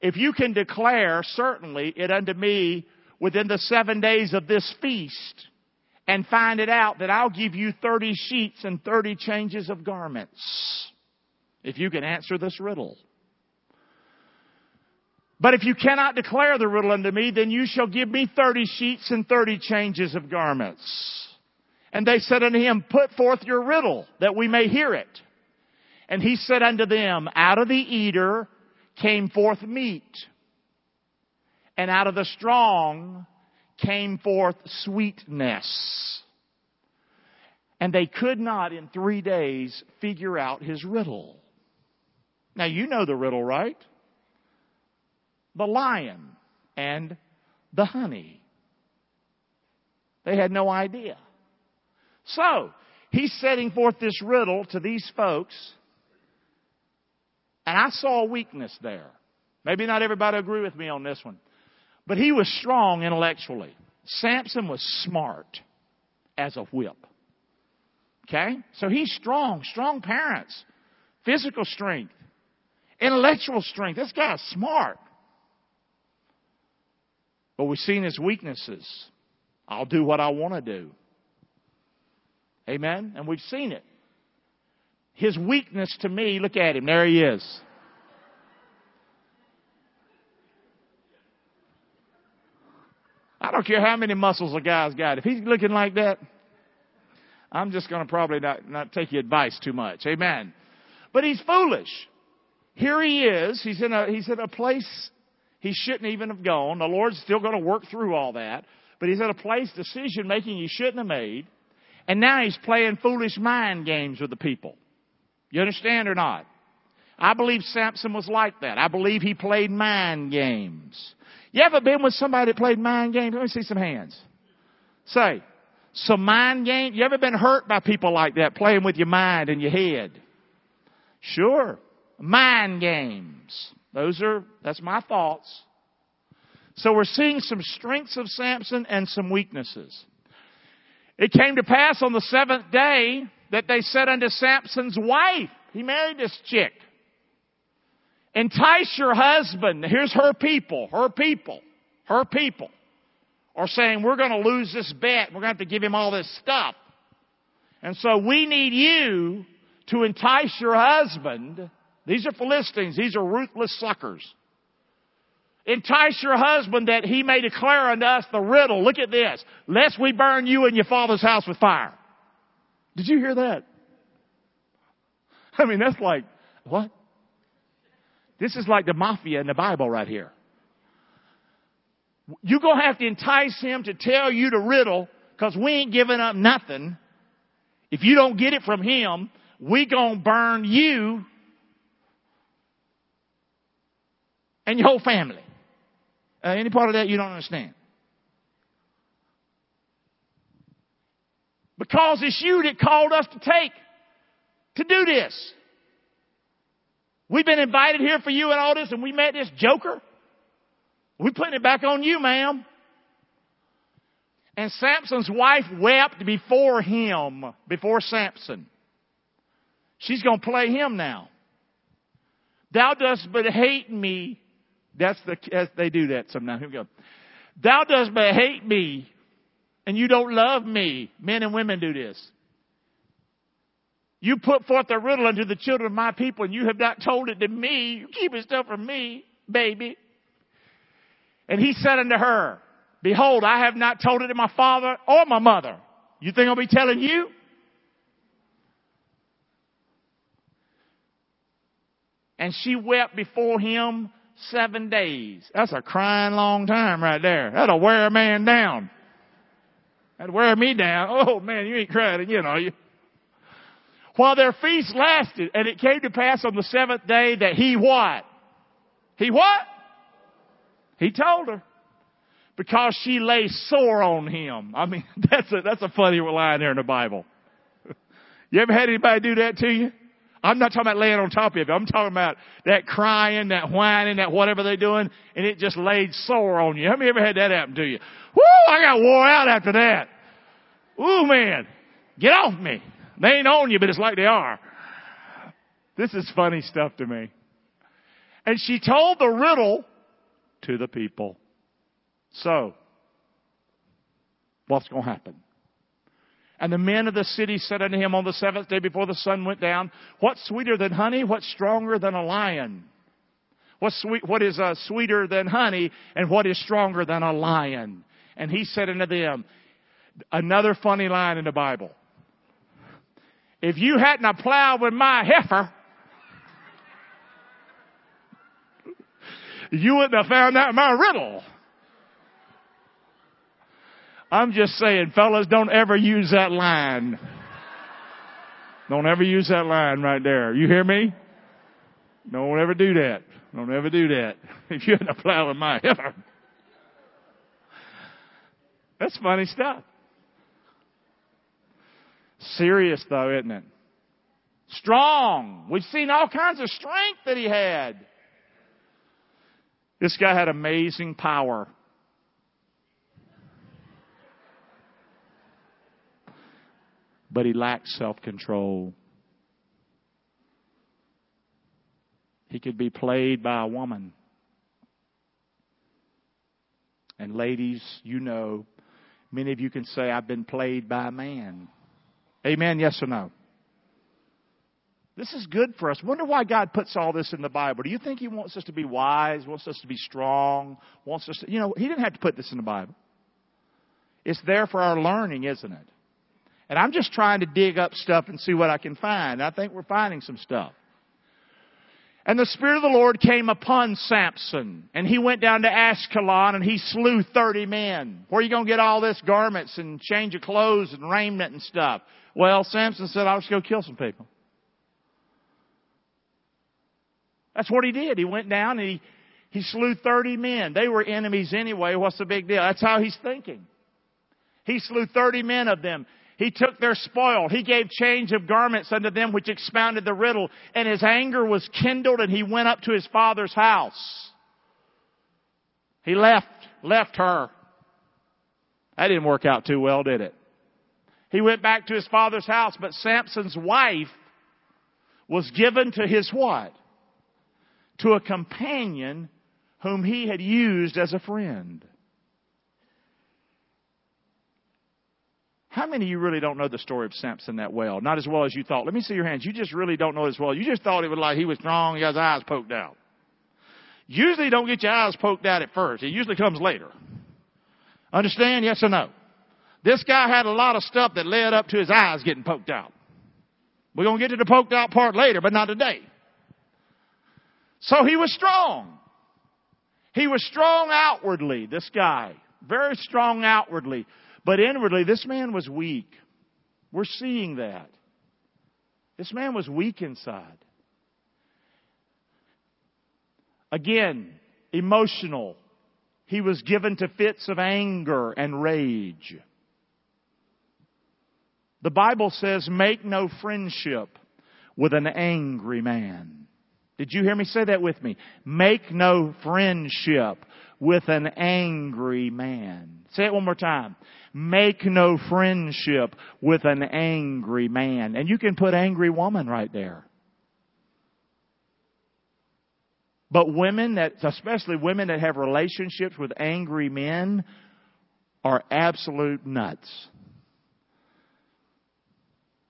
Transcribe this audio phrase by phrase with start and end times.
[0.00, 2.86] If you can declare certainly it unto me
[3.20, 5.48] within the seven days of this feast
[6.08, 10.91] and find it out, that I'll give you 30 sheets and 30 changes of garments
[11.64, 12.96] if you can answer this riddle.
[15.40, 18.64] But if you cannot declare the riddle unto me, then you shall give me thirty
[18.64, 21.28] sheets and thirty changes of garments.
[21.92, 25.08] And they said unto him, Put forth your riddle, that we may hear it.
[26.08, 28.48] And he said unto them, Out of the eater
[29.00, 30.16] came forth meat,
[31.76, 33.26] and out of the strong
[33.84, 36.22] came forth sweetness.
[37.80, 41.41] And they could not in three days figure out his riddle.
[42.54, 43.76] Now you know the riddle, right?
[45.56, 46.36] The lion
[46.76, 47.16] and
[47.72, 48.40] the honey.
[50.24, 51.16] They had no idea.
[52.24, 52.70] So,
[53.10, 55.54] he's setting forth this riddle to these folks,
[57.66, 59.10] and I saw a weakness there.
[59.64, 61.38] Maybe not everybody agree with me on this one.
[62.06, 63.74] But he was strong intellectually.
[64.04, 65.60] Samson was smart
[66.36, 66.96] as a whip.
[68.28, 68.56] Okay?
[68.78, 70.64] So he's strong, strong parents,
[71.24, 72.12] physical strength,
[73.02, 73.96] intellectual strength.
[73.96, 74.98] This guy's smart.
[77.56, 78.86] But we've seen his weaknesses.
[79.68, 80.90] I'll do what I want to do.
[82.68, 83.14] Amen?
[83.16, 83.84] And we've seen it.
[85.14, 87.60] His weakness to me, look at him, there he is.
[93.40, 95.18] I don't care how many muscles a guy's got.
[95.18, 96.18] If he's looking like that,
[97.50, 100.06] I'm just going to probably not, not take your advice too much.
[100.06, 100.54] Amen.
[101.12, 101.90] But he's foolish.
[102.74, 103.62] Here he is.
[103.62, 105.10] He's in a, he's in a place
[105.60, 106.78] he shouldn't even have gone.
[106.78, 108.64] The Lord's still going to work through all that.
[108.98, 111.46] But he's at a place, decision making he shouldn't have made.
[112.08, 114.76] And now he's playing foolish mind games with the people.
[115.50, 116.46] You understand or not?
[117.18, 118.78] I believe Samson was like that.
[118.78, 121.14] I believe he played mind games.
[121.52, 123.34] You ever been with somebody that played mind games?
[123.34, 124.18] Let me see some hands.
[125.06, 125.42] Say,
[125.92, 126.96] some mind games.
[126.96, 130.12] You ever been hurt by people like that, playing with your mind and your head?
[131.20, 131.78] Sure.
[132.18, 133.72] Mind games.
[133.92, 135.62] Those are, that's my thoughts.
[136.76, 140.04] So we're seeing some strengths of Samson and some weaknesses.
[141.18, 145.82] It came to pass on the seventh day that they said unto Samson's wife, he
[145.82, 146.72] married this chick.
[148.34, 149.84] Entice your husband.
[149.84, 151.60] Here's her people, her people,
[152.04, 152.70] her people
[153.54, 155.28] are saying, we're going to lose this bet.
[155.28, 156.74] We're going to have to give him all this stuff.
[157.82, 159.44] And so we need you
[159.88, 161.70] to entice your husband.
[162.06, 162.96] These are Philistines.
[162.96, 164.22] These are ruthless suckers.
[165.64, 168.82] Entice your husband that he may declare unto us the riddle.
[168.82, 169.44] Look at this.
[169.68, 171.94] Lest we burn you and your father's house with fire.
[172.96, 173.64] Did you hear that?
[175.58, 176.24] I mean, that's like,
[176.64, 176.90] what?
[178.40, 180.32] This is like the mafia in the Bible right here.
[182.42, 185.92] You're going to have to entice him to tell you the riddle because we ain't
[185.92, 186.96] giving up nothing.
[187.92, 191.24] If you don't get it from him, we going to burn you
[194.66, 195.42] and your whole family.
[196.44, 197.74] Uh, any part of that you don't understand.
[201.78, 203.72] Because it's you that called us to take,
[204.76, 205.52] to do this.
[207.28, 210.00] We've been invited here for you and all this and we met this joker.
[211.18, 212.64] We're putting it back on you, ma'am.
[214.56, 218.66] And Samson's wife wept before him, before Samson.
[219.98, 221.30] She's going to play him now.
[222.72, 224.41] Thou dost but hate me.
[224.98, 226.60] That's the, that's, they do that sometimes.
[226.60, 226.86] Here we go.
[227.62, 229.08] Thou dost but hate me
[229.86, 231.10] and you don't love me.
[231.20, 232.20] Men and women do this.
[234.20, 237.02] You put forth a riddle unto the children of my people, and you have not
[237.02, 237.94] told it to me.
[237.94, 239.96] You keep it stuff from me, baby.
[241.48, 242.60] And he said unto her,
[243.02, 245.76] Behold, I have not told it to my father or my mother.
[246.20, 247.28] You think I'll be telling you?
[252.38, 254.10] And she wept before him
[254.50, 255.48] seven days.
[255.54, 257.50] That's a crying long time right there.
[257.50, 258.90] That'll wear a man down.
[260.18, 261.08] That'll wear me down.
[261.10, 262.56] Oh man, you ain't crying, you know.
[262.56, 262.72] You,
[264.16, 265.50] while their feast lasted.
[265.54, 268.24] And it came to pass on the seventh day that he what?
[269.16, 269.60] He what?
[270.98, 271.62] He told her.
[272.56, 274.74] Because she lay sore on him.
[274.76, 277.24] I mean, that's a, that's a funny line there in the Bible.
[278.50, 279.92] You ever had anybody do that to you?
[280.42, 281.72] I'm not talking about laying on top of you.
[281.72, 286.12] I'm talking about that crying, that whining, that whatever they're doing, and it just laid
[286.12, 286.88] sore on you.
[286.88, 287.98] How many ever had that happen to you?
[288.34, 288.42] Woo!
[288.68, 290.08] I got wore out after that.
[291.00, 291.66] Ooh, man.
[292.18, 292.82] Get off me.
[293.20, 294.58] They ain't on you, but it's like they are.
[295.96, 297.30] This is funny stuff to me.
[298.44, 299.84] And she told the riddle
[300.62, 301.36] to the people.
[302.32, 302.74] So,
[304.66, 305.36] what's going to happen?
[306.62, 309.16] And the men of the city said unto him on the seventh day before the
[309.16, 311.24] sun went down, What's sweeter than honey?
[311.24, 312.84] What's stronger than a lion?
[313.80, 315.90] What's sweet, what is uh, sweeter than honey?
[316.14, 318.04] And what is stronger than a lion?
[318.36, 319.44] And he said unto them,
[320.30, 321.90] another funny line in the Bible.
[323.60, 325.68] If you hadn't a plowed with my heifer,
[329.72, 331.42] you wouldn't have found out my riddle.
[334.32, 337.18] I'm just saying, fellas, don't ever use that line.
[338.88, 340.54] Don't ever use that line right there.
[340.54, 341.14] You hear me?
[342.30, 343.24] Don't ever do that.
[343.54, 344.36] Don't ever do that.
[344.70, 346.14] If you end up plowing my yard.
[348.98, 349.82] That's funny stuff.
[352.56, 353.64] Serious though, isn't it?
[354.70, 355.66] Strong.
[355.70, 358.06] We've seen all kinds of strength that he had.
[360.00, 361.68] This guy had amazing power.
[367.32, 368.92] But he lacked self control.
[372.48, 374.12] He could be played by a woman.
[377.18, 378.66] And ladies, you know,
[379.30, 381.68] many of you can say, I've been played by a man.
[382.44, 383.30] Amen, yes or no?
[385.16, 386.02] This is good for us.
[386.02, 387.84] Wonder why God puts all this in the Bible.
[387.84, 391.28] Do you think He wants us to be wise, wants us to be strong, wants
[391.28, 392.94] us to, you know, He didn't have to put this in the Bible.
[394.24, 395.88] It's there for our learning, isn't it?
[396.72, 399.42] And I'm just trying to dig up stuff and see what I can find.
[399.42, 400.72] I think we're finding some stuff.
[402.24, 406.54] And the Spirit of the Lord came upon Samson, and he went down to Ashkelon
[406.54, 408.24] and he slew 30 men.
[408.30, 411.52] Where are you going to get all this garments and change of clothes and raiment
[411.52, 412.00] and stuff?
[412.34, 414.26] Well, Samson said, I'll just go kill some people.
[417.54, 418.16] That's what he did.
[418.16, 419.02] He went down and he,
[419.50, 420.72] he slew 30 men.
[420.72, 421.96] They were enemies anyway.
[421.96, 422.62] What's the big deal?
[422.62, 423.66] That's how he's thinking.
[424.64, 426.06] He slew 30 men of them.
[426.42, 427.48] He took their spoil.
[427.48, 430.50] He gave change of garments unto them which expounded the riddle.
[430.74, 434.30] And his anger was kindled and he went up to his father's house.
[436.02, 436.48] He left,
[436.82, 437.48] left her.
[438.96, 440.34] That didn't work out too well, did it?
[441.30, 444.08] He went back to his father's house, but Samson's wife
[445.28, 446.72] was given to his what?
[447.98, 449.28] To a companion
[449.80, 451.86] whom he had used as a friend.
[455.72, 458.02] How many of you really don't know the story of Samson that well?
[458.02, 458.84] Not as well as you thought.
[458.84, 459.46] Let me see your hands.
[459.46, 460.54] You just really don't know it as well.
[460.54, 462.94] You just thought it was like he was strong, he his eyes poked out.
[464.06, 466.02] Usually don't get your eyes poked out at first.
[466.02, 466.88] It usually comes later.
[468.12, 468.66] Understand?
[468.66, 469.08] Yes or no?
[469.82, 472.68] This guy had a lot of stuff that led up to his eyes getting poked
[472.68, 472.92] out.
[473.96, 476.00] We're going to get to the poked out part later, but not today.
[477.80, 478.98] So he was strong.
[480.12, 482.34] He was strong outwardly, this guy.
[482.68, 484.06] Very strong outwardly.
[484.44, 486.10] But inwardly, this man was weak.
[486.90, 487.90] We're seeing that.
[489.16, 490.58] This man was weak inside.
[493.70, 494.34] Again,
[494.72, 495.56] emotional.
[496.26, 499.36] He was given to fits of anger and rage.
[501.82, 504.18] The Bible says, make no friendship
[504.76, 506.46] with an angry man.
[506.98, 508.16] Did you hear me say that with me?
[508.44, 510.38] Make no friendship
[510.82, 513.04] with an angry man.
[513.12, 513.94] Say it one more time.
[514.34, 518.16] Make no friendship with an angry man.
[518.16, 520.04] And you can put angry woman right there.
[523.30, 527.44] But women that, especially women that have relationships with angry men,
[528.42, 529.88] are absolute nuts.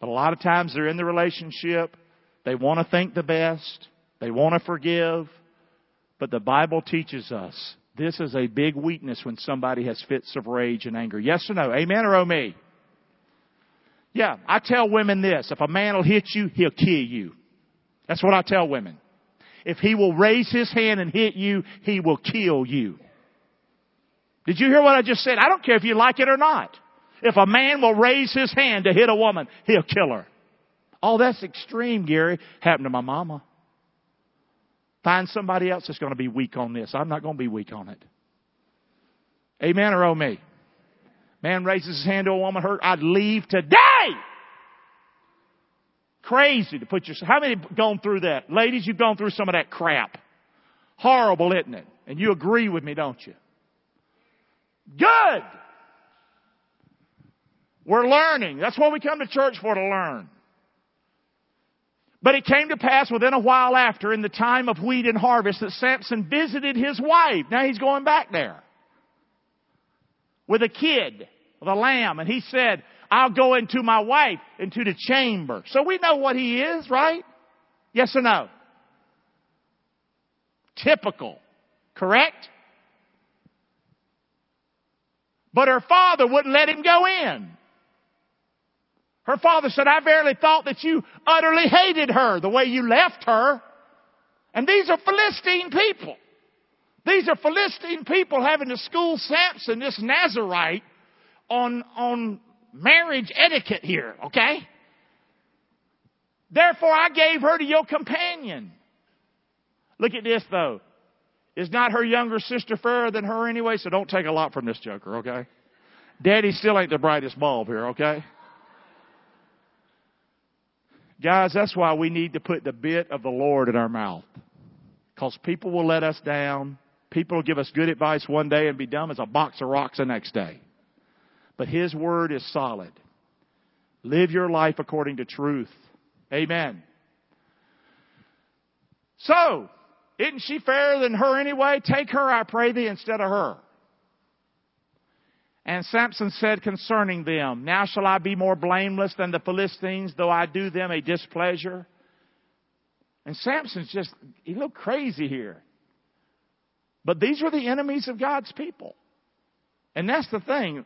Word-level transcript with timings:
But 0.00 0.10
a 0.10 0.12
lot 0.12 0.34
of 0.34 0.40
times 0.40 0.74
they're 0.74 0.88
in 0.88 0.98
the 0.98 1.04
relationship, 1.06 1.96
they 2.44 2.56
want 2.56 2.78
to 2.78 2.90
think 2.90 3.14
the 3.14 3.22
best, 3.22 3.88
they 4.20 4.30
want 4.30 4.52
to 4.52 4.60
forgive, 4.66 5.30
but 6.20 6.30
the 6.30 6.40
Bible 6.40 6.82
teaches 6.82 7.32
us 7.32 7.76
this 7.96 8.18
is 8.20 8.34
a 8.34 8.46
big 8.46 8.74
weakness 8.74 9.20
when 9.24 9.36
somebody 9.36 9.84
has 9.86 10.02
fits 10.08 10.34
of 10.36 10.46
rage 10.46 10.86
and 10.86 10.96
anger. 10.96 11.20
Yes 11.20 11.48
or 11.50 11.54
no? 11.54 11.72
Amen 11.72 12.04
or 12.04 12.16
oh 12.16 12.24
me? 12.24 12.56
Yeah, 14.14 14.36
I 14.46 14.60
tell 14.60 14.88
women 14.88 15.22
this. 15.22 15.50
If 15.50 15.60
a 15.60 15.68
man 15.68 15.96
will 15.96 16.02
hit 16.02 16.28
you, 16.34 16.48
he'll 16.54 16.70
kill 16.70 16.86
you. 16.88 17.32
That's 18.08 18.22
what 18.22 18.34
I 18.34 18.42
tell 18.42 18.68
women. 18.68 18.98
If 19.64 19.78
he 19.78 19.94
will 19.94 20.14
raise 20.14 20.50
his 20.50 20.72
hand 20.72 21.00
and 21.00 21.10
hit 21.10 21.34
you, 21.34 21.62
he 21.82 22.00
will 22.00 22.16
kill 22.16 22.66
you. 22.66 22.98
Did 24.46 24.58
you 24.58 24.66
hear 24.66 24.82
what 24.82 24.96
I 24.96 25.02
just 25.02 25.22
said? 25.22 25.38
I 25.38 25.48
don't 25.48 25.62
care 25.62 25.76
if 25.76 25.84
you 25.84 25.94
like 25.94 26.18
it 26.18 26.28
or 26.28 26.36
not. 26.36 26.76
If 27.22 27.36
a 27.36 27.46
man 27.46 27.80
will 27.80 27.94
raise 27.94 28.32
his 28.32 28.52
hand 28.52 28.84
to 28.84 28.92
hit 28.92 29.08
a 29.08 29.14
woman, 29.14 29.46
he'll 29.64 29.84
kill 29.84 30.08
her. 30.10 30.26
Oh, 31.02 31.18
that's 31.18 31.42
extreme, 31.42 32.04
Gary. 32.04 32.38
Happened 32.60 32.84
to 32.84 32.90
my 32.90 33.00
mama. 33.00 33.42
Find 35.04 35.28
somebody 35.28 35.70
else 35.70 35.84
that's 35.86 35.98
going 35.98 36.12
to 36.12 36.16
be 36.16 36.28
weak 36.28 36.56
on 36.56 36.72
this. 36.72 36.94
I'm 36.94 37.08
not 37.08 37.22
going 37.22 37.34
to 37.34 37.38
be 37.38 37.48
weak 37.48 37.72
on 37.72 37.88
it. 37.88 38.02
Amen 39.62 39.92
or 39.92 40.04
oh 40.04 40.14
me? 40.14 40.40
Man 41.42 41.64
raises 41.64 41.88
his 41.96 42.04
hand 42.04 42.26
to 42.26 42.30
a 42.32 42.38
woman 42.38 42.62
hurt. 42.62 42.80
I'd 42.82 43.02
leave 43.02 43.46
today. 43.48 43.76
Crazy 46.22 46.78
to 46.78 46.86
put 46.86 47.08
your, 47.08 47.16
how 47.22 47.40
many 47.40 47.56
gone 47.76 47.98
through 47.98 48.20
that? 48.20 48.50
Ladies, 48.50 48.86
you've 48.86 48.98
gone 48.98 49.16
through 49.16 49.30
some 49.30 49.48
of 49.48 49.54
that 49.54 49.70
crap. 49.70 50.18
Horrible, 50.96 51.52
isn't 51.52 51.74
it? 51.74 51.86
And 52.06 52.18
you 52.18 52.30
agree 52.30 52.68
with 52.68 52.84
me, 52.84 52.94
don't 52.94 53.18
you? 53.26 53.34
Good. 54.96 55.42
We're 57.84 58.06
learning. 58.06 58.58
That's 58.58 58.78
what 58.78 58.92
we 58.92 59.00
come 59.00 59.18
to 59.18 59.26
church 59.26 59.56
for, 59.60 59.74
to 59.74 59.80
learn. 59.80 60.28
But 62.22 62.36
it 62.36 62.44
came 62.44 62.68
to 62.68 62.76
pass 62.76 63.10
within 63.10 63.34
a 63.34 63.38
while 63.38 63.74
after, 63.74 64.12
in 64.12 64.22
the 64.22 64.28
time 64.28 64.68
of 64.68 64.78
wheat 64.78 65.06
and 65.06 65.18
harvest, 65.18 65.60
that 65.60 65.72
Samson 65.72 66.28
visited 66.30 66.76
his 66.76 67.00
wife. 67.00 67.46
Now 67.50 67.64
he's 67.64 67.78
going 67.78 68.04
back 68.04 68.30
there. 68.30 68.62
With 70.46 70.62
a 70.62 70.68
kid, 70.68 71.26
with 71.60 71.68
a 71.68 71.74
lamb, 71.74 72.20
and 72.20 72.28
he 72.28 72.40
said, 72.40 72.84
I'll 73.10 73.30
go 73.30 73.54
into 73.54 73.82
my 73.82 74.00
wife, 74.00 74.38
into 74.58 74.84
the 74.84 74.94
chamber. 74.96 75.64
So 75.66 75.82
we 75.82 75.98
know 76.00 76.16
what 76.16 76.36
he 76.36 76.60
is, 76.60 76.88
right? 76.88 77.24
Yes 77.92 78.14
or 78.14 78.22
no? 78.22 78.48
Typical. 80.76 81.38
Correct? 81.94 82.48
But 85.52 85.68
her 85.68 85.80
father 85.86 86.26
wouldn't 86.26 86.54
let 86.54 86.68
him 86.68 86.82
go 86.82 87.06
in. 87.06 87.50
Her 89.24 89.36
father 89.36 89.68
said, 89.68 89.86
I 89.86 90.00
verily 90.00 90.36
thought 90.40 90.64
that 90.64 90.82
you 90.82 91.02
utterly 91.26 91.68
hated 91.68 92.10
her 92.10 92.40
the 92.40 92.48
way 92.48 92.64
you 92.64 92.88
left 92.88 93.24
her. 93.24 93.62
And 94.52 94.66
these 94.66 94.90
are 94.90 94.98
Philistine 94.98 95.70
people. 95.70 96.16
These 97.06 97.28
are 97.28 97.36
Philistine 97.36 98.04
people 98.04 98.44
having 98.44 98.68
to 98.68 98.76
school 98.76 99.16
Samson, 99.18 99.78
this 99.78 100.00
Nazarite, 100.00 100.82
on, 101.48 101.84
on 101.96 102.40
marriage 102.72 103.32
etiquette 103.34 103.84
here, 103.84 104.14
okay? 104.26 104.58
Therefore 106.50 106.92
I 106.92 107.08
gave 107.10 107.42
her 107.42 107.58
to 107.58 107.64
your 107.64 107.84
companion. 107.84 108.72
Look 109.98 110.14
at 110.14 110.24
this 110.24 110.42
though. 110.50 110.80
Is 111.54 111.70
not 111.70 111.92
her 111.92 112.02
younger 112.02 112.38
sister 112.38 112.76
fairer 112.76 113.10
than 113.10 113.24
her 113.24 113.46
anyway? 113.46 113.76
So 113.76 113.90
don't 113.90 114.08
take 114.08 114.26
a 114.26 114.32
lot 114.32 114.54
from 114.54 114.64
this 114.64 114.78
joker, 114.80 115.16
okay? 115.18 115.46
Daddy 116.22 116.52
still 116.52 116.78
ain't 116.78 116.90
the 116.90 116.98
brightest 116.98 117.38
bulb 117.38 117.66
here, 117.66 117.88
okay? 117.88 118.24
Guys, 121.22 121.52
that's 121.52 121.76
why 121.76 121.94
we 121.94 122.10
need 122.10 122.32
to 122.32 122.40
put 122.40 122.64
the 122.64 122.72
bit 122.72 123.10
of 123.10 123.22
the 123.22 123.28
Lord 123.28 123.68
in 123.68 123.76
our 123.76 123.88
mouth. 123.88 124.24
Because 125.14 125.38
people 125.44 125.70
will 125.70 125.86
let 125.86 126.02
us 126.02 126.20
down. 126.24 126.78
People 127.10 127.36
will 127.36 127.42
give 127.42 127.58
us 127.58 127.70
good 127.74 127.88
advice 127.88 128.26
one 128.26 128.48
day 128.48 128.66
and 128.66 128.76
be 128.76 128.86
dumb 128.86 129.10
as 129.10 129.18
a 129.18 129.26
box 129.26 129.60
of 129.60 129.68
rocks 129.68 129.98
the 129.98 130.04
next 130.04 130.34
day. 130.34 130.60
But 131.56 131.68
His 131.68 131.94
Word 131.94 132.32
is 132.32 132.44
solid. 132.52 132.92
Live 134.02 134.32
your 134.32 134.50
life 134.50 134.76
according 134.78 135.18
to 135.18 135.24
truth. 135.24 135.70
Amen. 136.32 136.82
So, 139.18 139.68
isn't 140.18 140.42
she 140.42 140.58
fairer 140.58 140.98
than 140.98 141.14
her 141.14 141.38
anyway? 141.38 141.80
Take 141.84 142.10
her, 142.10 142.30
I 142.30 142.42
pray 142.42 142.72
thee, 142.72 142.88
instead 142.88 143.20
of 143.20 143.30
her. 143.30 143.58
And 145.64 145.84
Samson 145.86 146.30
said 146.30 146.62
concerning 146.62 147.24
them, 147.24 147.64
Now 147.64 147.86
shall 147.86 148.06
I 148.06 148.18
be 148.18 148.34
more 148.34 148.56
blameless 148.56 149.14
than 149.16 149.30
the 149.30 149.38
Philistines, 149.38 150.12
though 150.16 150.30
I 150.30 150.46
do 150.46 150.70
them 150.70 150.90
a 150.90 151.00
displeasure? 151.00 151.86
And 153.24 153.36
Samson's 153.36 153.90
just, 153.92 154.10
he 154.42 154.54
looked 154.54 154.74
crazy 154.74 155.28
here. 155.28 155.62
But 157.04 157.20
these 157.20 157.40
were 157.40 157.50
the 157.50 157.68
enemies 157.68 158.08
of 158.08 158.18
God's 158.18 158.50
people. 158.52 158.96
And 159.94 160.08
that's 160.08 160.28
the 160.30 160.40
thing. 160.40 160.84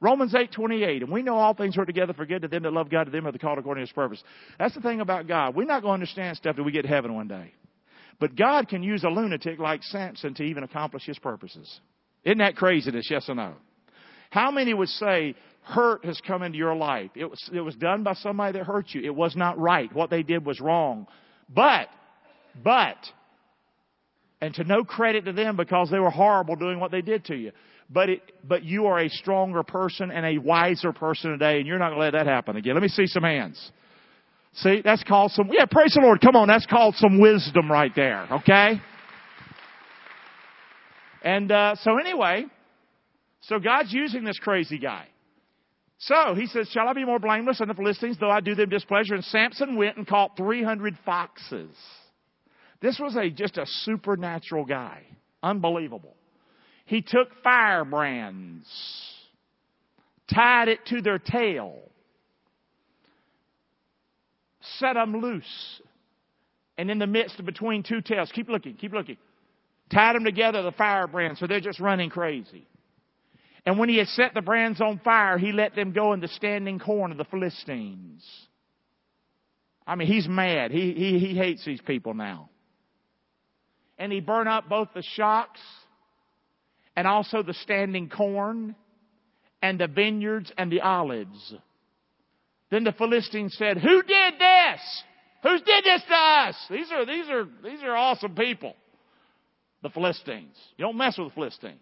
Romans 0.00 0.34
8, 0.34 0.52
28. 0.52 1.02
And 1.02 1.12
we 1.12 1.22
know 1.22 1.36
all 1.36 1.54
things 1.54 1.76
work 1.76 1.86
together 1.86 2.12
for 2.12 2.26
good 2.26 2.42
to 2.42 2.48
them 2.48 2.64
that 2.64 2.72
love 2.72 2.90
God, 2.90 3.04
to 3.04 3.10
them 3.10 3.24
that 3.24 3.34
are 3.34 3.38
called 3.38 3.58
according 3.58 3.82
to 3.82 3.88
his 3.88 3.94
purpose. 3.94 4.22
That's 4.58 4.74
the 4.74 4.80
thing 4.80 5.00
about 5.00 5.26
God. 5.26 5.54
We're 5.54 5.64
not 5.64 5.82
going 5.82 5.92
to 5.92 6.02
understand 6.02 6.36
stuff 6.36 6.56
till 6.56 6.64
we 6.64 6.72
get 6.72 6.86
heaven 6.86 7.14
one 7.14 7.28
day. 7.28 7.54
But 8.20 8.36
God 8.36 8.68
can 8.68 8.82
use 8.82 9.04
a 9.04 9.08
lunatic 9.08 9.58
like 9.58 9.82
Samson 9.84 10.34
to 10.34 10.42
even 10.42 10.64
accomplish 10.64 11.04
his 11.04 11.18
purposes. 11.18 11.80
Isn't 12.24 12.38
that 12.38 12.56
craziness? 12.56 13.08
Yes 13.10 13.28
or 13.28 13.34
no? 13.34 13.54
How 14.32 14.50
many 14.50 14.72
would 14.72 14.88
say 14.88 15.34
hurt 15.60 16.06
has 16.06 16.18
come 16.26 16.42
into 16.42 16.56
your 16.56 16.74
life? 16.74 17.10
It 17.14 17.26
was, 17.26 17.50
it 17.52 17.60
was 17.60 17.74
done 17.74 18.02
by 18.02 18.14
somebody 18.14 18.56
that 18.58 18.64
hurt 18.64 18.86
you. 18.94 19.02
It 19.02 19.14
was 19.14 19.36
not 19.36 19.58
right. 19.58 19.94
What 19.94 20.08
they 20.08 20.22
did 20.22 20.46
was 20.46 20.58
wrong. 20.58 21.06
But, 21.54 21.88
but, 22.64 22.96
and 24.40 24.54
to 24.54 24.64
no 24.64 24.84
credit 24.84 25.26
to 25.26 25.34
them 25.34 25.58
because 25.58 25.90
they 25.90 25.98
were 25.98 26.08
horrible 26.08 26.56
doing 26.56 26.80
what 26.80 26.90
they 26.90 27.02
did 27.02 27.26
to 27.26 27.36
you. 27.36 27.52
But 27.90 28.08
it, 28.08 28.22
but 28.42 28.64
you 28.64 28.86
are 28.86 29.00
a 29.00 29.10
stronger 29.10 29.62
person 29.62 30.10
and 30.10 30.24
a 30.24 30.38
wiser 30.38 30.94
person 30.94 31.32
today, 31.32 31.58
and 31.58 31.66
you're 31.66 31.78
not 31.78 31.90
going 31.90 31.98
to 31.98 32.04
let 32.06 32.24
that 32.24 32.26
happen 32.26 32.56
again. 32.56 32.72
Let 32.72 32.82
me 32.82 32.88
see 32.88 33.06
some 33.06 33.24
hands. 33.24 33.70
See, 34.54 34.80
that's 34.82 35.04
called 35.04 35.32
some, 35.32 35.50
yeah, 35.52 35.66
praise 35.70 35.92
the 35.92 36.00
Lord. 36.00 36.22
Come 36.22 36.36
on, 36.36 36.48
that's 36.48 36.64
called 36.64 36.94
some 36.96 37.20
wisdom 37.20 37.70
right 37.70 37.92
there, 37.94 38.26
okay? 38.32 38.80
And, 41.22 41.52
uh, 41.52 41.76
so 41.82 41.98
anyway, 41.98 42.46
so 43.42 43.58
God's 43.58 43.92
using 43.92 44.24
this 44.24 44.38
crazy 44.38 44.78
guy. 44.78 45.06
So 45.98 46.34
he 46.34 46.46
says, 46.46 46.68
Shall 46.68 46.88
I 46.88 46.94
be 46.94 47.04
more 47.04 47.18
blameless 47.18 47.58
than 47.58 47.68
the 47.68 47.74
Philistines, 47.74 48.16
though 48.18 48.30
I 48.30 48.40
do 48.40 48.54
them 48.54 48.68
displeasure? 48.68 49.14
And 49.14 49.24
Samson 49.24 49.76
went 49.76 49.96
and 49.96 50.06
caught 50.06 50.36
300 50.36 50.98
foxes. 51.04 51.70
This 52.80 52.98
was 52.98 53.16
a, 53.16 53.30
just 53.30 53.58
a 53.58 53.66
supernatural 53.66 54.64
guy. 54.64 55.02
Unbelievable. 55.42 56.14
He 56.84 57.02
took 57.02 57.28
firebrands, 57.42 58.66
tied 60.32 60.68
it 60.68 60.80
to 60.86 61.00
their 61.00 61.18
tail, 61.18 61.78
set 64.78 64.94
them 64.94 65.20
loose, 65.20 65.80
and 66.76 66.90
in 66.90 66.98
the 66.98 67.06
midst 67.06 67.44
between 67.44 67.84
two 67.84 68.00
tails, 68.00 68.30
keep 68.34 68.48
looking, 68.48 68.74
keep 68.74 68.92
looking, 68.92 69.16
tied 69.92 70.16
them 70.16 70.24
together, 70.24 70.62
the 70.62 70.72
firebrands, 70.72 71.38
so 71.38 71.46
they're 71.46 71.60
just 71.60 71.78
running 71.78 72.10
crazy. 72.10 72.66
And 73.64 73.78
when 73.78 73.88
he 73.88 73.98
had 73.98 74.08
set 74.08 74.34
the 74.34 74.42
brands 74.42 74.80
on 74.80 75.00
fire, 75.04 75.38
he 75.38 75.52
let 75.52 75.74
them 75.74 75.92
go 75.92 76.12
in 76.12 76.20
the 76.20 76.28
standing 76.28 76.78
corn 76.78 77.12
of 77.12 77.18
the 77.18 77.24
Philistines. 77.24 78.24
I 79.86 79.94
mean, 79.94 80.08
he's 80.08 80.28
mad. 80.28 80.70
He, 80.70 80.92
he, 80.92 81.18
he 81.18 81.36
hates 81.36 81.64
these 81.64 81.80
people 81.80 82.14
now. 82.14 82.50
And 83.98 84.10
he 84.10 84.20
burned 84.20 84.48
up 84.48 84.68
both 84.68 84.88
the 84.94 85.02
shocks 85.02 85.60
and 86.96 87.06
also 87.06 87.42
the 87.42 87.54
standing 87.54 88.08
corn 88.08 88.74
and 89.60 89.78
the 89.78 89.86
vineyards 89.86 90.52
and 90.58 90.70
the 90.70 90.80
olives. 90.80 91.54
Then 92.70 92.84
the 92.84 92.92
Philistines 92.92 93.54
said, 93.56 93.78
Who 93.78 94.02
did 94.02 94.34
this? 94.38 95.02
Who 95.42 95.58
did 95.58 95.84
this 95.84 96.02
to 96.08 96.14
us? 96.14 96.56
These 96.70 96.90
are, 96.90 97.06
these 97.06 97.28
are, 97.28 97.48
these 97.62 97.82
are 97.82 97.96
awesome 97.96 98.34
people. 98.34 98.74
The 99.82 99.90
Philistines. 99.90 100.56
You 100.76 100.86
don't 100.86 100.96
mess 100.96 101.18
with 101.18 101.28
the 101.28 101.34
Philistines. 101.34 101.80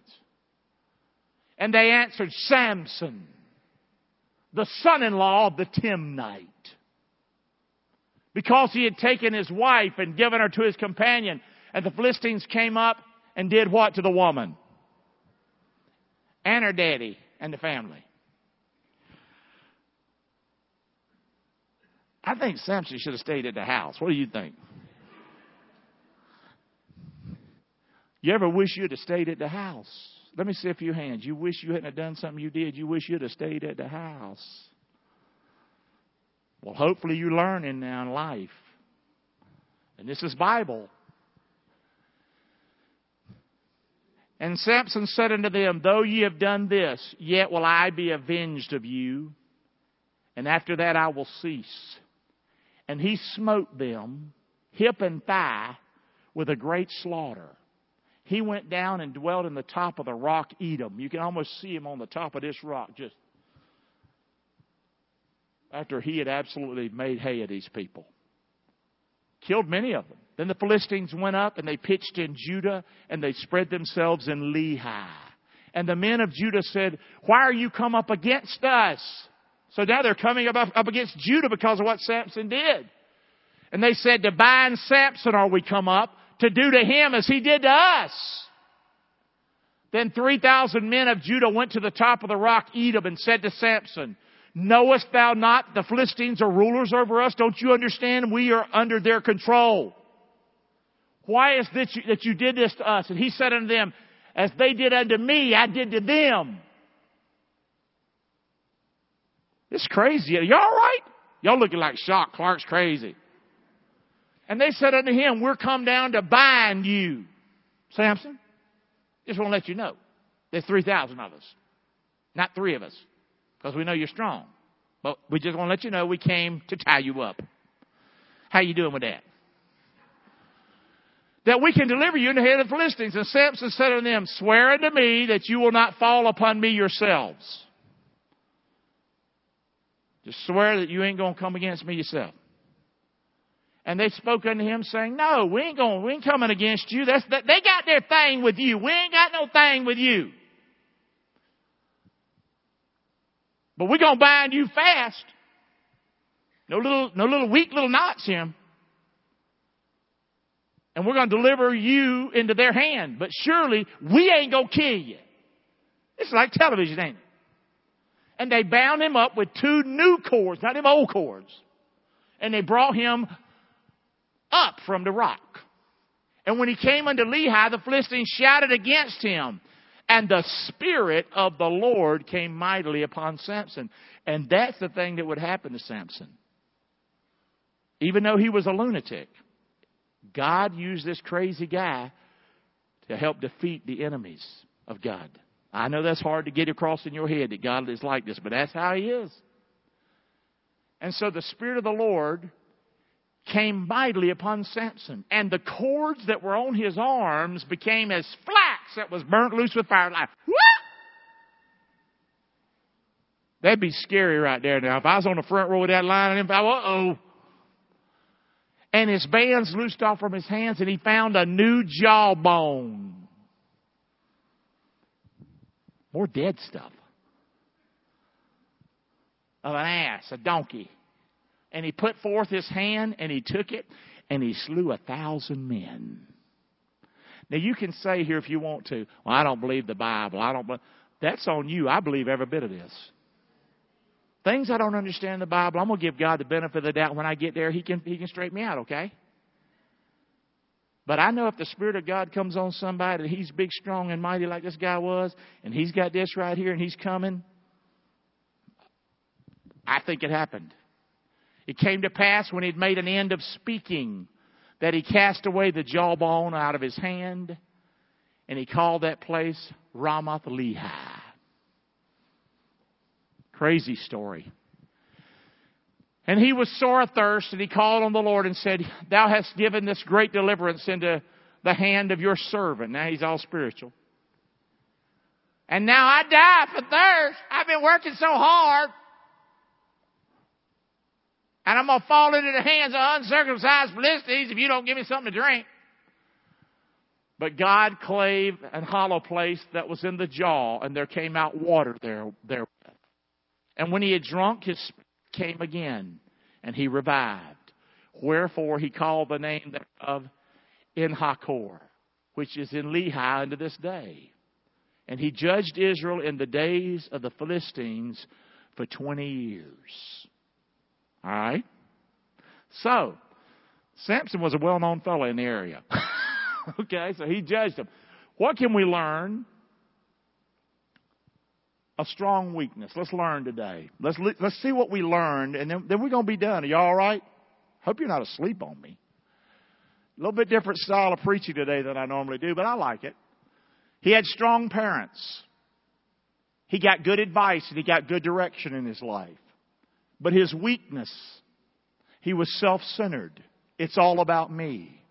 And 1.61 1.75
they 1.75 1.91
answered, 1.91 2.33
Samson, 2.33 3.29
the 4.55 4.67
son-in-law 4.81 5.49
of 5.49 5.57
the 5.59 5.67
Timnite. 5.67 6.47
Because 8.33 8.73
he 8.73 8.85
had 8.85 8.97
taken 8.97 9.35
his 9.35 9.51
wife 9.51 9.93
and 9.99 10.17
given 10.17 10.41
her 10.41 10.49
to 10.49 10.63
his 10.63 10.75
companion. 10.77 11.43
And 11.75 11.85
the 11.85 11.91
Philistines 11.91 12.47
came 12.49 12.79
up 12.79 12.97
and 13.37 13.51
did 13.51 13.71
what 13.71 13.95
to 13.95 14.03
the 14.03 14.11
woman? 14.11 14.57
And 16.47 16.65
her 16.65 16.73
daddy 16.73 17.19
and 17.39 17.53
the 17.53 17.59
family. 17.59 18.03
I 22.25 22.37
think 22.37 22.57
Samson 22.59 22.99
should 22.99 23.13
have 23.13 23.21
stayed 23.21 23.45
at 23.45 23.55
the 23.55 23.65
house. 23.65 24.01
What 24.01 24.09
do 24.09 24.15
you 24.15 24.27
think? 24.27 24.55
You 28.23 28.33
ever 28.33 28.49
wish 28.49 28.77
you'd 28.77 28.93
have 28.93 29.01
stayed 29.01 29.29
at 29.29 29.39
the 29.39 29.49
house? 29.49 30.20
Let 30.37 30.47
me 30.47 30.53
see 30.53 30.69
a 30.69 30.75
few 30.75 30.93
hands. 30.93 31.25
You 31.25 31.35
wish 31.35 31.63
you 31.63 31.73
hadn't 31.73 31.97
done 31.97 32.17
something 32.17 32.43
you 32.43 32.51
did. 32.51 32.77
You 32.77 32.87
wish 32.87 33.09
you'd 33.09 33.23
have 33.23 33.31
stayed 33.33 33.65
at 33.65 33.77
the 33.77 33.89
house. 33.89 34.45
Well, 36.63 36.75
hopefully 36.75 37.17
you're 37.17 37.33
learning 37.33 37.81
now 37.81 38.03
in 38.03 38.13
life. 38.13 38.51
And 39.99 40.09
this 40.09 40.23
is 40.23 40.35
Bible. 40.35 40.89
And 44.39 44.59
Samson 44.59 45.07
said 45.07 45.33
unto 45.33 45.51
them, 45.51 45.81
Though 45.83 46.03
ye 46.03 46.23
have 46.23 46.39
done 46.39 46.69
this, 46.69 47.15
yet 47.19 47.51
will 47.51 47.65
I 47.65 47.91
be 47.91 48.11
avenged 48.11 48.73
of 48.73 48.87
you, 48.87 49.33
and 50.35 50.49
after 50.49 50.77
that 50.77 50.97
I 50.97 51.09
will 51.09 51.29
cease. 51.43 51.97
And 52.89 52.99
he 53.01 53.19
smote 53.35 53.77
them, 53.77 54.33
hip 54.71 55.03
and 55.03 55.23
thigh, 55.25 55.77
with 56.33 56.49
a 56.49 56.57
great 56.57 56.91
slaughter. 57.03 57.51
He 58.31 58.43
went 58.43 58.71
down 58.71 59.01
and 59.01 59.13
dwelt 59.13 59.45
in 59.45 59.55
the 59.55 59.65
top 59.65 59.99
of 59.99 60.07
the 60.07 60.15
rock 60.15 60.53
Etam. 60.63 61.01
You 61.01 61.11
can 61.11 61.19
almost 61.19 61.61
see 61.61 61.75
him 61.75 61.85
on 61.89 61.99
the 61.99 62.07
top 62.07 62.37
of 62.37 62.43
this 62.43 62.63
rock 62.63 62.97
just 62.97 63.17
after 65.73 66.01
he 66.01 66.19
had 66.19 66.29
absolutely 66.29 66.89
made 66.91 67.19
hay 67.19 67.43
of 67.43 67.49
these 67.49 67.69
people. 67.75 68.07
Killed 69.41 69.69
many 69.69 69.95
of 69.95 70.07
them. 70.07 70.19
Then 70.37 70.47
the 70.47 70.55
Philistines 70.55 71.13
went 71.13 71.35
up 71.35 71.59
and 71.59 71.67
they 71.67 71.77
pitched 71.77 72.19
in 72.19 72.37
Judah 72.37 72.85
and 73.09 73.21
they 73.21 73.33
spread 73.33 73.69
themselves 73.69 74.29
in 74.29 74.55
Lehi. 74.55 75.09
And 75.75 75.89
the 75.89 75.97
men 75.97 76.21
of 76.21 76.31
Judah 76.31 76.63
said, 76.63 77.01
Why 77.27 77.41
are 77.41 77.53
you 77.53 77.69
come 77.69 77.97
up 77.97 78.11
against 78.11 78.63
us? 78.63 79.03
So 79.73 79.83
now 79.83 80.03
they're 80.03 80.15
coming 80.15 80.47
up, 80.47 80.55
up 80.73 80.87
against 80.87 81.19
Judah 81.19 81.49
because 81.49 81.81
of 81.81 81.85
what 81.85 81.99
Samson 81.99 82.49
did. 82.49 82.89
And 83.73 83.83
they 83.83 83.95
said, 83.95 84.23
To 84.23 84.31
bind 84.31 84.79
Samson 84.79 85.35
are 85.35 85.49
we 85.49 85.63
come 85.63 85.89
up, 85.89 86.11
to 86.41 86.51
do 86.51 86.71
to 86.71 86.85
him 86.85 87.15
as 87.15 87.27
he 87.27 87.41
did 87.41 87.63
to 87.63 87.69
us. 87.69 88.13
Then 89.93 90.11
3,000 90.11 90.89
men 90.89 91.09
of 91.09 91.21
Judah 91.21 91.49
went 91.49 91.73
to 91.73 91.81
the 91.81 91.91
top 91.91 92.23
of 92.23 92.29
the 92.29 92.37
rock 92.37 92.69
Etam 92.75 93.07
and 93.07 93.19
said 93.19 93.43
to 93.43 93.51
Samson, 93.51 94.17
Knowest 94.55 95.07
thou 95.13 95.35
not 95.35 95.75
the 95.75 95.83
Philistines 95.85 96.43
are 96.43 96.51
rulers 96.51 96.93
over 96.93 97.23
us? 97.23 97.35
Don't 97.37 97.61
you 97.61 97.73
understand? 97.73 98.33
We 98.33 98.53
are 98.53 98.67
under 98.73 99.01
their 99.01 99.21
control. 99.21 99.95
Why 101.25 101.59
is 101.59 101.69
it 101.73 101.89
that 102.09 102.25
you 102.25 102.35
did 102.35 102.57
this 102.57 102.75
to 102.77 102.89
us? 102.89 103.09
And 103.11 103.19
he 103.19 103.31
said 103.31 103.53
unto 103.53 103.69
them, 103.69 103.93
As 104.35 104.51
they 104.59 104.73
did 104.73 104.93
unto 104.93 105.17
me, 105.17 105.55
I 105.55 105.67
did 105.67 105.93
to 105.93 106.01
them. 106.01 106.59
It's 109.71 109.87
crazy. 109.87 110.37
Are 110.37 110.43
y'all 110.43 110.59
right? 110.59 111.01
Y'all 111.43 111.59
looking 111.59 111.79
like 111.79 111.97
shocked. 111.97 112.35
Clark's 112.35 112.65
crazy. 112.65 113.15
And 114.51 114.61
they 114.61 114.73
said 114.73 114.95
unto 114.95 115.13
him, 115.13 115.41
We're 115.41 115.55
come 115.55 115.85
down 115.85 116.13
to 116.13 116.23
bind 116.23 116.85
you. 116.85 117.23
Samson, 117.91 118.37
just 119.25 119.39
want 119.39 119.51
to 119.51 119.53
let 119.53 119.69
you 119.69 119.77
know. 119.77 119.95
There's 120.51 120.65
3,000 120.65 121.21
of 121.21 121.33
us. 121.33 121.45
Not 122.35 122.51
three 122.57 122.75
of 122.75 122.83
us. 122.83 122.95
Because 123.57 123.77
we 123.77 123.85
know 123.85 123.93
you're 123.93 124.09
strong. 124.09 124.47
But 125.05 125.19
we 125.31 125.39
just 125.39 125.57
want 125.57 125.69
to 125.69 125.71
let 125.71 125.85
you 125.85 125.93
know 125.93 126.05
we 126.05 126.19
came 126.19 126.63
to 126.67 126.77
tie 126.77 126.99
you 126.99 127.21
up. 127.21 127.41
How 128.49 128.59
you 128.59 128.75
doing 128.75 128.93
with 128.93 129.03
that? 129.03 129.23
That 131.47 131.63
we 131.63 131.73
can 131.73 131.87
deliver 131.87 132.17
you 132.17 132.31
in 132.31 132.37
the 132.37 132.43
hand 132.43 132.61
of 132.61 132.69
the 132.69 132.75
Philistines. 132.75 133.15
And 133.15 133.27
Samson 133.29 133.71
said 133.71 133.93
unto 133.93 134.03
them, 134.03 134.25
Swear 134.27 134.73
unto 134.73 134.93
me 134.93 135.27
that 135.27 135.49
you 135.49 135.61
will 135.61 135.73
not 135.73 135.95
fall 136.01 136.27
upon 136.27 136.61
me 136.61 136.71
yourselves. 136.71 137.65
Just 140.25 140.45
swear 140.45 140.81
that 140.81 140.89
you 140.89 141.05
ain't 141.05 141.19
going 141.19 141.35
to 141.35 141.41
come 141.41 141.55
against 141.55 141.85
me 141.85 141.95
yourself. 141.95 142.35
And 143.91 143.99
they 143.99 144.09
spoke 144.11 144.47
unto 144.47 144.63
him 144.63 144.85
saying, 144.85 145.17
No, 145.17 145.47
we 145.47 145.63
ain't 145.63 145.77
going, 145.77 146.05
we 146.05 146.13
ain't 146.13 146.23
coming 146.23 146.49
against 146.49 146.93
you. 146.93 147.05
That's, 147.05 147.25
that, 147.31 147.43
they 147.45 147.61
got 147.61 147.87
their 147.87 148.01
thing 148.01 148.41
with 148.41 148.57
you. 148.57 148.79
We 148.79 148.89
ain't 148.89 149.13
got 149.13 149.33
no 149.33 149.49
thing 149.53 149.85
with 149.85 149.99
you. 149.99 150.31
But 153.77 153.89
we're 153.89 153.99
going 153.99 154.15
to 154.15 154.21
bind 154.21 154.53
you 154.53 154.69
fast. 154.73 155.25
No 156.69 156.77
little, 156.77 157.11
no 157.17 157.25
little 157.25 157.51
weak 157.51 157.73
little 157.73 157.89
knots 157.89 158.25
here. 158.25 158.55
And 160.95 161.05
we're 161.05 161.15
going 161.15 161.29
to 161.29 161.37
deliver 161.37 161.75
you 161.75 162.31
into 162.33 162.55
their 162.55 162.73
hand. 162.73 163.19
But 163.19 163.31
surely 163.33 163.89
we 164.01 164.33
ain't 164.33 164.53
going 164.53 164.69
to 164.69 164.73
kill 164.73 164.99
you. 164.99 165.17
It's 166.17 166.33
like 166.33 166.53
television, 166.53 167.01
ain't 167.01 167.17
it? 167.17 167.23
And 168.39 168.53
they 168.53 168.63
bound 168.63 169.03
him 169.03 169.17
up 169.17 169.37
with 169.37 169.49
two 169.61 169.83
new 169.83 170.19
cords, 170.19 170.63
not 170.63 170.75
them 170.75 170.87
old 170.87 171.11
cords. 171.11 171.53
And 172.41 172.55
they 172.55 172.61
brought 172.61 172.95
him 172.95 173.27
up 174.53 174.77
from 174.87 175.05
the 175.05 175.13
rock. 175.13 175.41
And 176.47 176.59
when 176.59 176.69
he 176.69 176.77
came 176.77 177.07
unto 177.07 177.25
Lehi, 177.25 177.71
the 177.71 177.79
Philistines 177.85 178.33
shouted 178.37 178.73
against 178.73 179.23
him. 179.23 179.61
And 180.09 180.29
the 180.29 180.43
Spirit 180.67 181.27
of 181.33 181.57
the 181.59 181.67
Lord 181.67 182.27
came 182.27 182.55
mightily 182.55 183.03
upon 183.03 183.39
Samson. 183.39 183.91
And 184.27 184.49
that's 184.49 184.79
the 184.81 184.89
thing 184.89 185.17
that 185.17 185.27
would 185.27 185.39
happen 185.39 185.73
to 185.73 185.79
Samson. 185.79 186.29
Even 188.01 188.25
though 188.25 188.37
he 188.37 188.49
was 188.49 188.67
a 188.67 188.73
lunatic, 188.73 189.29
God 190.35 190.75
used 190.75 191.07
this 191.07 191.21
crazy 191.21 191.67
guy 191.67 192.13
to 193.09 193.17
help 193.17 193.41
defeat 193.41 193.87
the 193.87 194.05
enemies 194.05 194.45
of 194.89 195.01
God. 195.01 195.31
I 195.73 195.89
know 195.89 196.03
that's 196.03 196.21
hard 196.21 196.47
to 196.47 196.51
get 196.51 196.69
across 196.69 197.07
in 197.07 197.15
your 197.15 197.29
head 197.29 197.51
that 197.51 197.63
God 197.63 197.89
is 197.89 198.03
like 198.03 198.27
this, 198.27 198.39
but 198.41 198.51
that's 198.51 198.73
how 198.73 198.95
He 198.95 199.03
is. 199.03 199.31
And 201.01 201.15
so 201.15 201.31
the 201.31 201.43
Spirit 201.43 201.79
of 201.79 201.85
the 201.85 201.91
Lord 201.91 202.51
came 203.47 203.87
mightily 203.89 204.31
upon 204.31 204.65
Samson, 204.65 205.25
and 205.31 205.51
the 205.51 205.59
cords 205.59 206.27
that 206.27 206.43
were 206.43 206.55
on 206.55 206.75
his 206.75 206.97
arms 206.99 207.65
became 207.65 208.11
as 208.11 208.27
flax 208.45 208.97
that 208.97 209.11
was 209.11 209.23
burnt 209.25 209.55
loose 209.55 209.75
with 209.75 209.87
fire. 209.87 210.11
Like, 210.11 210.29
That'd 213.63 213.81
be 213.81 213.91
scary 213.91 214.39
right 214.39 214.63
there 214.63 214.81
now. 214.81 214.97
If 214.99 215.07
I 215.07 215.17
was 215.17 215.27
on 215.27 215.37
the 215.37 215.43
front 215.43 215.69
row 215.71 215.83
of 215.83 215.89
that 215.89 216.05
line 216.05 216.39
and 216.39 216.51
I, 216.51 216.61
uh 216.61 216.63
oh. 216.63 217.19
And 218.93 219.09
his 219.09 219.27
bands 219.27 219.73
loosed 219.77 220.03
off 220.03 220.19
from 220.19 220.33
his 220.33 220.47
hands 220.49 220.81
and 220.81 220.89
he 220.89 220.97
found 220.97 221.37
a 221.37 221.45
new 221.45 221.85
jawbone. 221.87 223.29
More 226.13 226.27
dead 226.27 226.59
stuff. 226.69 226.91
Of 229.63 229.75
an 229.75 229.87
ass, 229.87 230.25
a 230.31 230.39
donkey. 230.39 230.91
And 231.73 231.85
he 231.85 231.93
put 231.93 232.17
forth 232.23 232.49
his 232.49 232.69
hand 232.69 233.17
and 233.19 233.31
he 233.31 233.43
took 233.45 233.73
it 233.73 233.87
and 234.29 234.43
he 234.43 234.55
slew 234.55 234.93
a 234.93 234.99
thousand 234.99 235.67
men. 235.69 236.27
Now 237.49 237.59
you 237.59 237.75
can 237.75 237.93
say 237.93 238.25
here 238.25 238.39
if 238.39 238.49
you 238.49 238.61
want 238.61 238.87
to, 238.87 239.07
well, 239.25 239.35
I 239.35 239.43
don't 239.43 239.61
believe 239.61 239.87
the 239.87 239.95
Bible. 239.95 240.41
I 240.41 240.53
don't 240.53 240.67
believe. 240.67 240.81
That's 241.21 241.47
on 241.49 241.69
you. 241.69 241.89
I 241.89 242.01
believe 242.01 242.29
every 242.29 242.47
bit 242.47 242.63
of 242.63 242.71
this. 242.71 242.93
Things 244.43 244.71
I 244.71 244.79
don't 244.79 244.95
understand 244.95 245.35
in 245.35 245.41
the 245.41 245.47
Bible, 245.47 245.81
I'm 245.81 245.89
gonna 245.89 246.01
give 246.01 246.17
God 246.17 246.41
the 246.41 246.45
benefit 246.45 246.79
of 246.79 246.85
the 246.85 246.93
doubt. 246.93 247.15
When 247.15 247.27
I 247.27 247.35
get 247.35 247.55
there, 247.55 247.71
He 247.71 247.83
can 247.83 248.01
He 248.05 248.17
can 248.17 248.27
straighten 248.27 248.55
me 248.55 248.63
out, 248.63 248.79
okay? 248.79 249.13
But 251.07 251.19
I 251.19 251.33
know 251.33 251.49
if 251.49 251.57
the 251.57 251.67
Spirit 251.67 251.97
of 251.97 252.07
God 252.07 252.33
comes 252.33 252.57
on 252.57 252.71
somebody 252.71 253.25
and 253.25 253.33
he's 253.33 253.51
big, 253.51 253.73
strong, 253.73 254.13
and 254.13 254.23
mighty 254.23 254.47
like 254.47 254.63
this 254.63 254.77
guy 254.77 254.97
was, 254.99 255.35
and 255.65 255.75
he's 255.75 255.91
got 255.91 256.13
this 256.13 256.37
right 256.37 256.57
here 256.57 256.71
and 256.71 256.81
he's 256.81 256.95
coming, 256.95 257.43
I 259.85 260.01
think 260.07 260.23
it 260.23 260.31
happened. 260.31 260.73
It 261.71 261.79
came 261.79 262.03
to 262.03 262.11
pass 262.11 262.53
when 262.53 262.65
he'd 262.65 262.77
made 262.77 262.99
an 262.99 263.07
end 263.07 263.31
of 263.31 263.41
speaking 263.41 264.27
that 264.81 264.93
he 264.93 265.03
cast 265.03 265.47
away 265.47 265.71
the 265.71 265.85
jawbone 265.85 266.53
out 266.53 266.75
of 266.75 266.81
his 266.81 266.97
hand 266.97 267.57
and 268.49 268.59
he 268.59 268.67
called 268.67 269.03
that 269.03 269.21
place 269.21 269.73
Ramath 269.95 270.47
Lehi. 270.47 270.81
Crazy 273.53 273.95
story. 273.95 274.51
And 276.27 276.41
he 276.41 276.53
was 276.53 276.69
sore 276.81 277.03
athirst 277.03 277.53
and 277.53 277.61
he 277.61 277.69
called 277.69 278.03
on 278.03 278.13
the 278.13 278.19
Lord 278.19 278.47
and 278.47 278.57
said, 278.57 278.81
Thou 279.09 279.29
hast 279.29 279.57
given 279.57 279.85
this 279.85 280.03
great 280.05 280.33
deliverance 280.33 280.83
into 280.89 281.23
the 281.63 281.75
hand 281.75 282.11
of 282.11 282.19
your 282.19 282.35
servant. 282.35 282.91
Now 282.91 283.09
he's 283.09 283.23
all 283.23 283.39
spiritual. 283.39 283.93
And 285.69 285.87
now 285.87 286.05
I 286.05 286.25
die 286.29 286.67
for 286.75 286.81
thirst. 286.81 287.39
I've 287.49 287.69
been 287.69 287.85
working 287.85 288.15
so 288.15 288.27
hard. 288.27 288.91
And 291.67 291.79
I'm 291.79 291.87
going 291.87 292.01
to 292.01 292.07
fall 292.07 292.35
into 292.35 292.53
the 292.53 292.63
hands 292.63 292.95
of 292.95 293.01
uncircumcised 293.01 293.93
Philistines 293.95 294.51
if 294.51 294.59
you 294.59 294.69
don't 294.69 294.85
give 294.85 294.97
me 294.97 295.05
something 295.05 295.33
to 295.33 295.39
drink. 295.39 295.67
But 297.39 297.57
God 297.57 298.01
clave 298.03 298.59
and 298.73 298.85
hollow 298.85 299.21
place 299.21 299.61
that 299.73 299.89
was 299.89 300.05
in 300.05 300.17
the 300.17 300.27
jaw, 300.27 300.81
and 300.81 300.95
there 300.95 301.07
came 301.07 301.37
out 301.37 301.57
water 301.57 301.97
there 302.03 302.31
therewith. 302.45 302.69
And 303.77 303.91
when 303.91 304.03
he 304.03 304.13
had 304.13 304.23
drunk, 304.23 304.65
his 304.65 304.79
spirit 304.79 305.07
came 305.33 305.61
again, 305.63 306.21
and 306.63 306.77
he 306.77 306.89
revived. 306.89 307.57
Wherefore 308.21 308.79
he 308.79 308.91
called 308.91 309.31
the 309.31 309.39
name 309.39 309.75
of 310.01 310.25
Enhakkore, 310.97 311.81
which 312.35 312.59
is 312.59 312.73
in 312.73 312.87
Lehi 312.87 313.43
unto 313.43 313.57
this 313.57 313.77
day. 313.79 314.33
And 315.09 315.19
he 315.19 315.31
judged 315.31 315.79
Israel 315.79 316.21
in 316.21 316.37
the 316.37 316.47
days 316.47 317.09
of 317.11 317.23
the 317.23 317.31
Philistines 317.31 318.27
for 318.77 318.87
20 318.87 319.27
years. 319.27 320.20
All 321.25 321.31
right? 321.31 321.65
So, 322.83 323.15
Samson 324.05 324.41
was 324.41 324.55
a 324.55 324.59
well 324.59 324.81
known 324.81 325.01
fellow 325.01 325.25
in 325.25 325.37
the 325.37 325.43
area. 325.43 325.83
okay, 326.81 327.15
so 327.17 327.27
he 327.27 327.43
judged 327.43 327.79
him. 327.79 327.89
What 328.37 328.57
can 328.57 328.73
we 328.73 328.85
learn? 328.85 329.45
A 331.99 332.05
strong 332.07 332.55
weakness. 332.55 332.93
Let's 332.97 333.13
learn 333.13 333.45
today. 333.45 333.91
Let's, 334.01 334.19
let's 334.41 334.57
see 334.63 334.73
what 334.73 334.91
we 334.91 335.03
learned, 335.03 335.55
and 335.57 335.71
then, 335.71 335.85
then 335.87 336.01
we're 336.01 336.09
going 336.09 336.25
to 336.25 336.31
be 336.31 336.39
done. 336.39 336.65
Are 336.65 336.67
y'all 336.67 336.87
all 336.87 336.95
right? 336.95 337.23
Hope 337.81 338.01
you're 338.01 338.09
not 338.09 338.23
asleep 338.23 338.63
on 338.63 338.81
me. 338.81 338.97
A 340.17 340.21
little 340.21 340.33
bit 340.33 340.49
different 340.49 340.79
style 340.79 341.13
of 341.13 341.19
preaching 341.21 341.55
today 341.55 341.83
than 341.83 341.97
I 341.99 342.07
normally 342.07 342.39
do, 342.39 342.55
but 342.55 342.65
I 342.65 342.75
like 342.75 343.05
it. 343.05 343.15
He 344.01 344.13
had 344.13 344.25
strong 344.25 344.71
parents. 344.71 345.43
He 346.69 346.79
got 346.79 347.03
good 347.03 347.19
advice 347.19 347.65
and 347.69 347.77
he 347.77 347.83
got 347.83 348.09
good 348.09 348.23
direction 348.23 348.75
in 348.75 348.87
his 348.87 349.03
life. 349.03 349.31
But 350.21 350.33
his 350.33 350.53
weakness, 350.53 351.11
he 352.21 352.35
was 352.35 352.53
self 352.59 352.83
centered. 352.83 353.43
It's 353.79 353.97
all 353.97 354.21
about 354.21 354.53
me. 354.53 355.03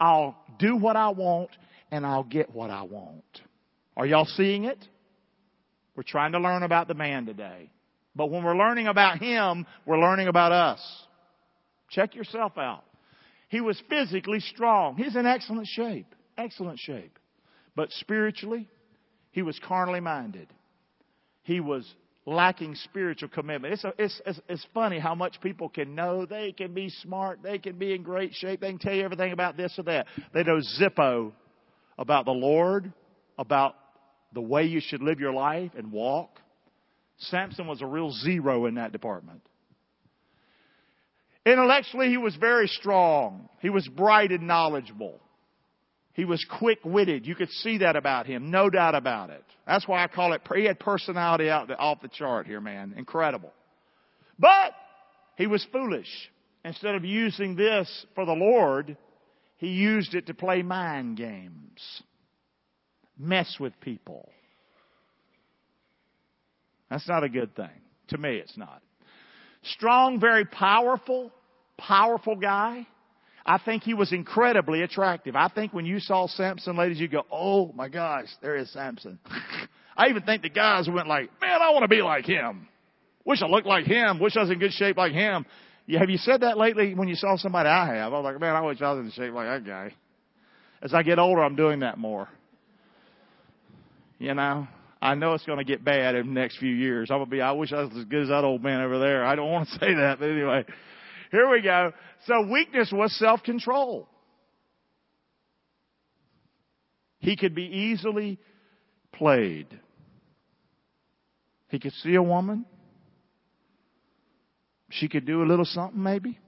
I'll 0.00 0.36
do 0.58 0.76
what 0.76 0.96
I 0.96 1.10
want 1.10 1.50
and 1.90 2.04
I'll 2.04 2.24
get 2.24 2.54
what 2.54 2.70
I 2.70 2.82
want. 2.82 3.24
Are 3.96 4.06
y'all 4.06 4.24
seeing 4.24 4.64
it? 4.64 4.78
We're 5.94 6.02
trying 6.02 6.32
to 6.32 6.40
learn 6.40 6.62
about 6.62 6.88
the 6.88 6.94
man 6.94 7.26
today. 7.26 7.70
But 8.16 8.30
when 8.30 8.42
we're 8.42 8.56
learning 8.56 8.86
about 8.86 9.18
him, 9.18 9.66
we're 9.86 10.00
learning 10.00 10.28
about 10.28 10.52
us. 10.52 10.80
Check 11.90 12.14
yourself 12.14 12.56
out. 12.56 12.84
He 13.48 13.60
was 13.60 13.80
physically 13.88 14.40
strong. 14.40 14.96
He's 14.96 15.14
in 15.14 15.26
excellent 15.26 15.68
shape. 15.68 16.12
Excellent 16.36 16.78
shape. 16.78 17.18
But 17.76 17.90
spiritually, 17.92 18.68
he 19.30 19.42
was 19.42 19.60
carnally 19.64 20.00
minded. 20.00 20.48
He 21.42 21.60
was 21.60 21.84
lacking 22.26 22.74
spiritual 22.76 23.28
commitment. 23.28 23.74
It's, 23.74 23.84
a, 23.84 23.92
it's, 23.98 24.20
it's, 24.24 24.40
it's 24.48 24.66
funny 24.72 24.98
how 24.98 25.14
much 25.14 25.40
people 25.40 25.68
can 25.68 25.94
know. 25.94 26.26
They 26.26 26.52
can 26.52 26.72
be 26.72 26.88
smart. 26.88 27.40
They 27.42 27.58
can 27.58 27.76
be 27.76 27.94
in 27.94 28.02
great 28.02 28.32
shape. 28.34 28.60
They 28.60 28.70
can 28.70 28.78
tell 28.78 28.94
you 28.94 29.04
everything 29.04 29.32
about 29.32 29.56
this 29.56 29.74
or 29.78 29.84
that. 29.84 30.06
They 30.32 30.42
know 30.42 30.60
Zippo 30.80 31.32
about 31.98 32.24
the 32.24 32.32
Lord, 32.32 32.92
about 33.38 33.74
the 34.32 34.40
way 34.40 34.64
you 34.64 34.80
should 34.80 35.02
live 35.02 35.20
your 35.20 35.32
life 35.32 35.72
and 35.76 35.92
walk. 35.92 36.40
Samson 37.18 37.66
was 37.66 37.82
a 37.82 37.86
real 37.86 38.10
zero 38.10 38.66
in 38.66 38.74
that 38.74 38.92
department. 38.92 39.42
Intellectually, 41.46 42.08
he 42.08 42.16
was 42.16 42.34
very 42.36 42.68
strong. 42.68 43.48
He 43.60 43.68
was 43.68 43.86
bright 43.86 44.32
and 44.32 44.46
knowledgeable. 44.46 45.20
He 46.14 46.24
was 46.24 46.44
quick 46.58 46.78
witted. 46.84 47.26
You 47.26 47.34
could 47.34 47.50
see 47.50 47.78
that 47.78 47.96
about 47.96 48.26
him. 48.26 48.50
No 48.50 48.70
doubt 48.70 48.94
about 48.94 49.30
it. 49.30 49.44
That's 49.66 49.86
why 49.86 50.02
I 50.02 50.06
call 50.08 50.32
it, 50.32 50.42
he 50.54 50.64
had 50.64 50.78
personality 50.78 51.50
out 51.50 51.68
the, 51.68 51.76
off 51.76 52.00
the 52.00 52.08
chart 52.08 52.46
here, 52.46 52.60
man. 52.60 52.94
Incredible. 52.96 53.52
But 54.38 54.72
he 55.36 55.46
was 55.46 55.66
foolish. 55.72 56.08
Instead 56.64 56.94
of 56.94 57.04
using 57.04 57.56
this 57.56 58.06
for 58.14 58.24
the 58.24 58.32
Lord, 58.32 58.96
he 59.56 59.68
used 59.68 60.14
it 60.14 60.26
to 60.28 60.34
play 60.34 60.62
mind 60.62 61.16
games. 61.16 62.02
Mess 63.18 63.56
with 63.58 63.78
people. 63.80 64.28
That's 66.90 67.08
not 67.08 67.24
a 67.24 67.28
good 67.28 67.56
thing. 67.56 67.70
To 68.08 68.18
me, 68.18 68.36
it's 68.36 68.56
not. 68.56 68.82
Strong, 69.62 70.20
very 70.20 70.44
powerful, 70.44 71.32
powerful 71.76 72.36
guy. 72.36 72.86
I 73.46 73.58
think 73.58 73.82
he 73.82 73.92
was 73.92 74.12
incredibly 74.12 74.82
attractive. 74.82 75.36
I 75.36 75.48
think 75.48 75.72
when 75.74 75.84
you 75.84 76.00
saw 76.00 76.26
Samson, 76.26 76.76
ladies, 76.76 76.98
you 76.98 77.08
go, 77.08 77.24
oh 77.30 77.72
my 77.74 77.88
gosh, 77.88 78.28
there 78.40 78.56
is 78.56 78.72
Samson. 78.72 79.18
I 79.96 80.08
even 80.08 80.22
think 80.22 80.42
the 80.42 80.48
guys 80.48 80.88
went 80.88 81.08
like, 81.08 81.30
man, 81.40 81.60
I 81.60 81.70
want 81.70 81.82
to 81.82 81.88
be 81.88 82.02
like 82.02 82.24
him. 82.24 82.68
Wish 83.24 83.42
I 83.42 83.46
looked 83.46 83.66
like 83.66 83.84
him. 83.84 84.18
Wish 84.18 84.36
I 84.36 84.40
was 84.40 84.50
in 84.50 84.58
good 84.58 84.72
shape 84.72 84.96
like 84.96 85.12
him. 85.12 85.46
Yeah, 85.86 86.00
have 86.00 86.10
you 86.10 86.18
said 86.18 86.40
that 86.40 86.56
lately 86.56 86.94
when 86.94 87.08
you 87.08 87.14
saw 87.14 87.36
somebody 87.36 87.68
I 87.68 87.96
have? 87.96 88.12
I 88.12 88.16
was 88.16 88.24
like, 88.24 88.40
man, 88.40 88.56
I 88.56 88.62
wish 88.62 88.80
I 88.80 88.92
was 88.92 89.04
in 89.04 89.12
shape 89.12 89.34
like 89.34 89.46
that 89.46 89.66
guy. 89.66 89.94
As 90.82 90.94
I 90.94 91.02
get 91.02 91.18
older, 91.18 91.42
I'm 91.42 91.56
doing 91.56 91.80
that 91.80 91.98
more. 91.98 92.28
You 94.18 94.34
know, 94.34 94.66
I 95.02 95.14
know 95.14 95.34
it's 95.34 95.44
going 95.44 95.58
to 95.58 95.64
get 95.64 95.84
bad 95.84 96.14
in 96.14 96.28
the 96.28 96.32
next 96.32 96.58
few 96.58 96.74
years. 96.74 97.10
I'm 97.10 97.18
going 97.18 97.26
to 97.26 97.30
be, 97.30 97.42
I 97.42 97.52
wish 97.52 97.72
I 97.72 97.82
was 97.82 97.90
as 97.96 98.04
good 98.04 98.22
as 98.22 98.28
that 98.28 98.44
old 98.44 98.62
man 98.62 98.80
over 98.80 98.98
there. 98.98 99.24
I 99.24 99.34
don't 99.34 99.50
want 99.50 99.68
to 99.68 99.74
say 99.80 99.94
that, 99.94 100.18
but 100.18 100.30
anyway, 100.30 100.64
here 101.30 101.50
we 101.50 101.60
go. 101.60 101.92
So 102.26 102.46
weakness 102.50 102.90
was 102.92 103.16
self-control. 103.18 104.08
He 107.18 107.36
could 107.36 107.54
be 107.54 107.64
easily 107.64 108.38
played. 109.12 109.66
He 111.68 111.78
could 111.78 111.92
see 111.92 112.14
a 112.14 112.22
woman. 112.22 112.66
She 114.90 115.08
could 115.08 115.26
do 115.26 115.42
a 115.42 115.46
little 115.46 115.64
something 115.64 116.02
maybe. 116.02 116.38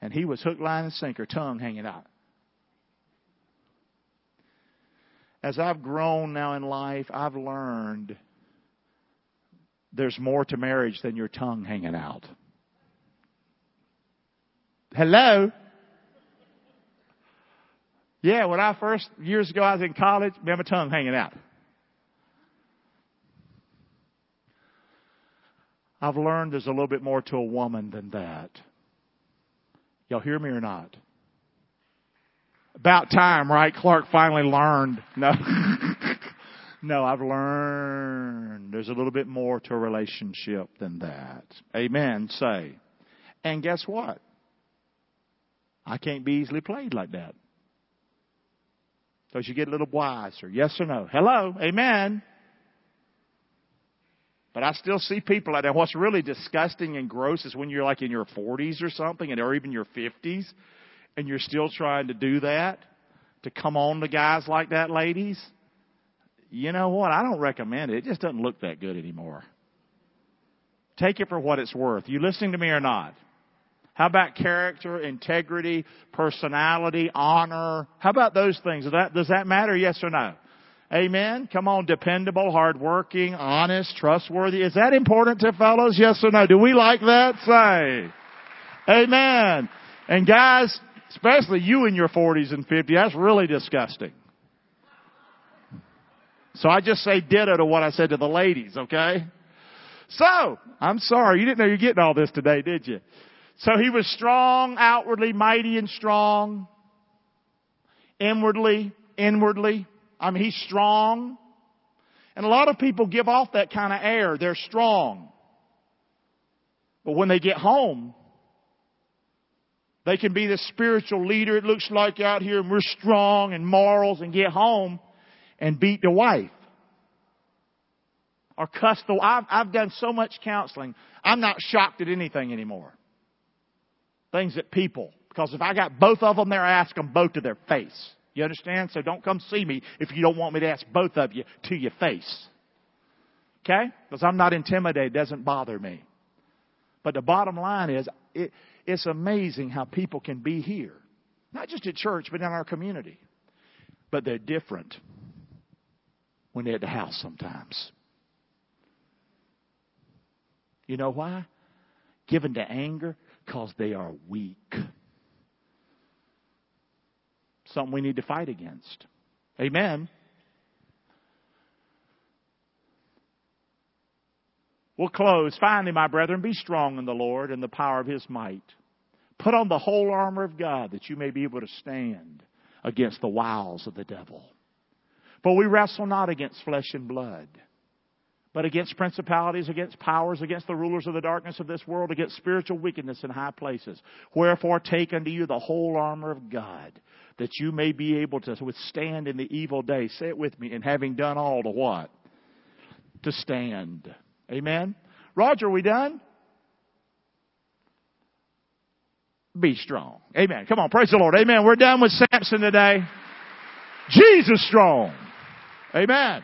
And 0.00 0.12
he 0.12 0.24
was 0.24 0.42
hook, 0.42 0.60
line, 0.60 0.84
and 0.84 0.92
sinker, 0.92 1.26
tongue 1.26 1.58
hanging 1.58 1.86
out. 1.86 2.04
As 5.42 5.58
I've 5.58 5.82
grown 5.82 6.32
now 6.32 6.54
in 6.54 6.62
life, 6.62 7.06
I've 7.12 7.36
learned 7.36 8.16
there's 9.92 10.18
more 10.18 10.44
to 10.46 10.56
marriage 10.56 11.00
than 11.02 11.16
your 11.16 11.28
tongue 11.28 11.64
hanging 11.64 11.94
out. 11.94 12.26
Hello? 14.96 15.52
Yeah, 18.22 18.46
when 18.46 18.60
I 18.60 18.74
first, 18.80 19.10
years 19.20 19.50
ago, 19.50 19.60
I 19.60 19.74
was 19.74 19.82
in 19.82 19.92
college, 19.92 20.32
I 20.42 20.48
had 20.48 20.56
my 20.56 20.62
tongue 20.62 20.88
hanging 20.88 21.14
out. 21.14 21.34
I've 26.00 26.16
learned 26.16 26.54
there's 26.54 26.66
a 26.66 26.70
little 26.70 26.86
bit 26.86 27.02
more 27.02 27.20
to 27.20 27.36
a 27.36 27.44
woman 27.44 27.90
than 27.90 28.08
that. 28.10 28.50
Y'all 30.08 30.20
hear 30.20 30.38
me 30.38 30.48
or 30.48 30.62
not? 30.62 30.96
About 32.74 33.10
time, 33.10 33.52
right? 33.52 33.74
Clark 33.74 34.06
finally 34.10 34.44
learned. 34.44 35.02
No. 35.14 35.32
no, 36.82 37.04
I've 37.04 37.20
learned 37.20 38.72
there's 38.72 38.88
a 38.88 38.94
little 38.94 39.10
bit 39.10 39.26
more 39.26 39.60
to 39.60 39.74
a 39.74 39.78
relationship 39.78 40.70
than 40.80 41.00
that. 41.00 41.44
Amen. 41.76 42.28
Say. 42.30 42.76
And 43.44 43.62
guess 43.62 43.84
what? 43.86 44.22
I 45.86 45.98
can't 45.98 46.24
be 46.24 46.32
easily 46.34 46.60
played 46.60 46.92
like 46.92 47.12
that. 47.12 47.34
Because 49.28 49.46
you 49.46 49.54
get 49.54 49.68
a 49.68 49.70
little 49.70 49.88
wiser. 49.90 50.48
Yes 50.48 50.76
or 50.80 50.86
no? 50.86 51.08
Hello? 51.10 51.54
Amen. 51.60 52.22
But 54.52 54.62
I 54.62 54.72
still 54.72 54.98
see 54.98 55.20
people 55.20 55.52
like 55.52 55.64
that. 55.64 55.74
What's 55.74 55.94
really 55.94 56.22
disgusting 56.22 56.96
and 56.96 57.10
gross 57.10 57.44
is 57.44 57.54
when 57.54 57.68
you're 57.68 57.84
like 57.84 58.00
in 58.00 58.10
your 58.10 58.24
40s 58.24 58.82
or 58.82 58.88
something, 58.88 59.30
and 59.30 59.38
or 59.38 59.54
even 59.54 59.70
your 59.70 59.84
50s, 59.96 60.46
and 61.16 61.28
you're 61.28 61.38
still 61.38 61.68
trying 61.68 62.08
to 62.08 62.14
do 62.14 62.40
that, 62.40 62.78
to 63.42 63.50
come 63.50 63.76
on 63.76 64.00
to 64.00 64.08
guys 64.08 64.48
like 64.48 64.70
that, 64.70 64.90
ladies. 64.90 65.38
You 66.50 66.72
know 66.72 66.88
what? 66.88 67.12
I 67.12 67.22
don't 67.22 67.38
recommend 67.38 67.90
it. 67.90 67.98
It 67.98 68.04
just 68.04 68.22
doesn't 68.22 68.40
look 68.40 68.60
that 68.62 68.80
good 68.80 68.96
anymore. 68.96 69.44
Take 70.96 71.20
it 71.20 71.28
for 71.28 71.38
what 71.38 71.58
it's 71.58 71.74
worth. 71.74 72.04
You 72.06 72.20
listening 72.20 72.52
to 72.52 72.58
me 72.58 72.68
or 72.68 72.80
not? 72.80 73.14
How 73.96 74.04
about 74.04 74.34
character, 74.34 75.00
integrity, 75.00 75.86
personality, 76.12 77.10
honor? 77.14 77.88
How 77.98 78.10
about 78.10 78.34
those 78.34 78.60
things? 78.62 78.84
Does 78.84 78.92
that, 78.92 79.14
does 79.14 79.28
that 79.28 79.46
matter? 79.46 79.74
Yes 79.74 79.98
or 80.02 80.10
no? 80.10 80.34
Amen. 80.92 81.48
Come 81.50 81.66
on, 81.66 81.86
dependable, 81.86 82.52
hardworking, 82.52 83.34
honest, 83.34 83.96
trustworthy. 83.96 84.60
Is 84.60 84.74
that 84.74 84.92
important 84.92 85.40
to 85.40 85.52
fellows? 85.54 85.96
Yes 85.98 86.22
or 86.22 86.30
no? 86.30 86.46
Do 86.46 86.58
we 86.58 86.74
like 86.74 87.00
that? 87.00 87.36
Say. 87.46 88.92
Amen. 88.92 89.70
And 90.08 90.26
guys, 90.26 90.78
especially 91.08 91.60
you 91.60 91.86
in 91.86 91.94
your 91.94 92.08
40s 92.08 92.52
and 92.52 92.68
50s, 92.68 92.94
that's 92.94 93.14
really 93.14 93.46
disgusting. 93.46 94.12
So 96.56 96.68
I 96.68 96.82
just 96.82 97.00
say 97.02 97.22
ditto 97.22 97.56
to 97.56 97.64
what 97.64 97.82
I 97.82 97.92
said 97.92 98.10
to 98.10 98.18
the 98.18 98.28
ladies, 98.28 98.76
okay? 98.76 99.24
So, 100.10 100.58
I'm 100.82 100.98
sorry, 100.98 101.40
you 101.40 101.46
didn't 101.46 101.58
know 101.58 101.64
you're 101.64 101.78
getting 101.78 102.02
all 102.02 102.12
this 102.12 102.30
today, 102.30 102.60
did 102.60 102.86
you? 102.86 103.00
So 103.58 103.72
he 103.78 103.90
was 103.90 104.06
strong 104.06 104.76
outwardly, 104.78 105.32
mighty 105.32 105.78
and 105.78 105.88
strong. 105.88 106.68
Inwardly, 108.18 108.92
inwardly, 109.16 109.86
I 110.20 110.30
mean, 110.30 110.44
he's 110.44 110.56
strong. 110.66 111.38
And 112.34 112.44
a 112.44 112.48
lot 112.48 112.68
of 112.68 112.78
people 112.78 113.06
give 113.06 113.28
off 113.28 113.52
that 113.52 113.70
kind 113.70 113.92
of 113.92 114.00
air. 114.02 114.36
They're 114.38 114.54
strong. 114.54 115.30
But 117.04 117.12
when 117.12 117.28
they 117.28 117.38
get 117.38 117.56
home, 117.56 118.14
they 120.04 120.16
can 120.16 120.32
be 120.32 120.46
the 120.46 120.58
spiritual 120.58 121.26
leader, 121.26 121.56
it 121.56 121.64
looks 121.64 121.90
like 121.90 122.20
out 122.20 122.42
here, 122.42 122.60
and 122.60 122.70
we're 122.70 122.80
strong 122.80 123.52
and 123.54 123.66
morals, 123.66 124.20
and 124.20 124.32
get 124.32 124.50
home 124.50 125.00
and 125.58 125.80
beat 125.80 126.02
the 126.02 126.10
wife. 126.10 126.50
Or 128.56 128.66
cuss 128.66 129.02
the, 129.06 129.18
I've, 129.20 129.44
I've 129.50 129.72
done 129.72 129.90
so 129.96 130.12
much 130.12 130.34
counseling, 130.44 130.94
I'm 131.24 131.40
not 131.40 131.56
shocked 131.58 132.00
at 132.00 132.08
anything 132.08 132.52
anymore. 132.52 132.95
Things 134.36 134.56
that 134.56 134.70
people, 134.70 135.14
because 135.30 135.54
if 135.54 135.62
I 135.62 135.72
got 135.72 135.98
both 135.98 136.22
of 136.22 136.36
them 136.36 136.50
there, 136.50 136.60
I 136.60 136.72
ask 136.72 136.94
them 136.94 137.10
both 137.10 137.32
to 137.32 137.40
their 137.40 137.56
face. 137.70 138.10
You 138.34 138.44
understand? 138.44 138.90
So 138.92 139.00
don't 139.00 139.24
come 139.24 139.40
see 139.40 139.64
me 139.64 139.80
if 139.98 140.14
you 140.14 140.20
don't 140.20 140.36
want 140.36 140.52
me 140.52 140.60
to 140.60 140.68
ask 140.68 140.84
both 140.92 141.16
of 141.16 141.32
you 141.32 141.44
to 141.64 141.74
your 141.74 141.92
face. 141.98 142.46
Okay? 143.64 143.84
Because 144.10 144.22
I'm 144.22 144.36
not 144.36 144.52
intimidated. 144.52 145.16
It 145.16 145.18
doesn't 145.18 145.42
bother 145.42 145.78
me. 145.78 146.02
But 147.02 147.14
the 147.14 147.22
bottom 147.22 147.56
line 147.56 147.88
is, 147.88 148.06
it, 148.34 148.52
it's 148.84 149.06
amazing 149.06 149.70
how 149.70 149.86
people 149.86 150.20
can 150.20 150.40
be 150.40 150.60
here. 150.60 150.92
Not 151.54 151.68
just 151.68 151.86
at 151.86 151.94
church, 151.94 152.26
but 152.30 152.42
in 152.42 152.46
our 152.46 152.64
community. 152.64 153.18
But 154.10 154.26
they're 154.26 154.36
different 154.36 154.96
when 156.52 156.66
they're 156.66 156.74
at 156.74 156.82
the 156.82 156.86
house 156.88 157.18
sometimes. 157.22 157.90
You 160.86 160.98
know 160.98 161.08
why? 161.08 161.46
Given 162.28 162.52
to 162.54 162.60
anger, 162.60 163.16
because 163.46 163.72
they 163.78 163.94
are 163.94 164.12
weak 164.28 164.74
something 167.76 167.92
we 167.92 168.00
need 168.00 168.16
to 168.16 168.22
fight 168.22 168.48
against. 168.48 169.06
Amen. 169.60 170.08
We'll 174.96 175.08
close. 175.08 175.56
Finally, 175.60 175.92
my 175.92 176.06
brethren, 176.06 176.40
be 176.40 176.54
strong 176.54 176.98
in 176.98 177.04
the 177.04 177.12
Lord 177.12 177.50
and 177.50 177.62
the 177.62 177.68
power 177.68 178.00
of 178.00 178.06
his 178.06 178.24
might. 178.30 178.62
Put 179.38 179.52
on 179.52 179.68
the 179.68 179.78
whole 179.78 180.10
armor 180.10 180.42
of 180.42 180.58
God 180.58 180.92
that 180.92 181.10
you 181.10 181.16
may 181.16 181.30
be 181.30 181.42
able 181.44 181.60
to 181.60 181.68
stand 181.80 182.42
against 182.82 183.20
the 183.20 183.28
wiles 183.28 183.86
of 183.86 183.94
the 183.94 184.04
devil. 184.04 184.42
For 185.42 185.54
we 185.54 185.66
wrestle 185.66 186.06
not 186.06 186.30
against 186.30 186.64
flesh 186.64 186.94
and 186.94 187.06
blood 187.06 187.48
but 188.56 188.64
against 188.64 188.96
principalities, 188.96 189.68
against 189.68 189.98
powers, 189.98 190.40
against 190.40 190.66
the 190.66 190.74
rulers 190.74 191.06
of 191.06 191.12
the 191.12 191.20
darkness 191.20 191.60
of 191.60 191.66
this 191.66 191.86
world, 191.86 192.10
against 192.10 192.38
spiritual 192.38 192.78
wickedness 192.78 193.22
in 193.22 193.28
high 193.28 193.50
places. 193.50 194.00
Wherefore 194.34 194.80
take 194.80 195.12
unto 195.12 195.30
you 195.30 195.44
the 195.44 195.58
whole 195.58 195.98
armor 195.98 196.30
of 196.30 196.48
God, 196.48 196.98
that 197.36 197.50
you 197.60 197.70
may 197.70 197.92
be 197.92 198.16
able 198.16 198.40
to 198.40 198.56
withstand 198.64 199.28
in 199.28 199.36
the 199.36 199.46
evil 199.54 199.82
day. 199.82 200.08
Say 200.08 200.28
it 200.28 200.38
with 200.38 200.58
me, 200.58 200.72
and 200.72 200.82
having 200.82 201.16
done 201.16 201.36
all 201.36 201.62
to 201.64 201.68
what? 201.68 202.08
To 203.24 203.32
stand. 203.32 204.14
Amen? 204.50 204.94
Roger, 205.34 205.66
are 205.66 205.70
we 205.70 205.82
done? 205.82 206.18
Be 209.60 209.74
strong. 209.74 210.20
Amen. 210.34 210.64
Come 210.64 210.78
on, 210.78 210.88
praise 210.88 211.10
the 211.10 211.18
Lord. 211.18 211.34
Amen. 211.34 211.62
We're 211.62 211.76
done 211.76 212.00
with 212.00 212.12
Samson 212.12 212.62
today. 212.62 213.00
Jesus 214.08 214.66
strong. 214.66 215.14
Amen. 215.94 216.42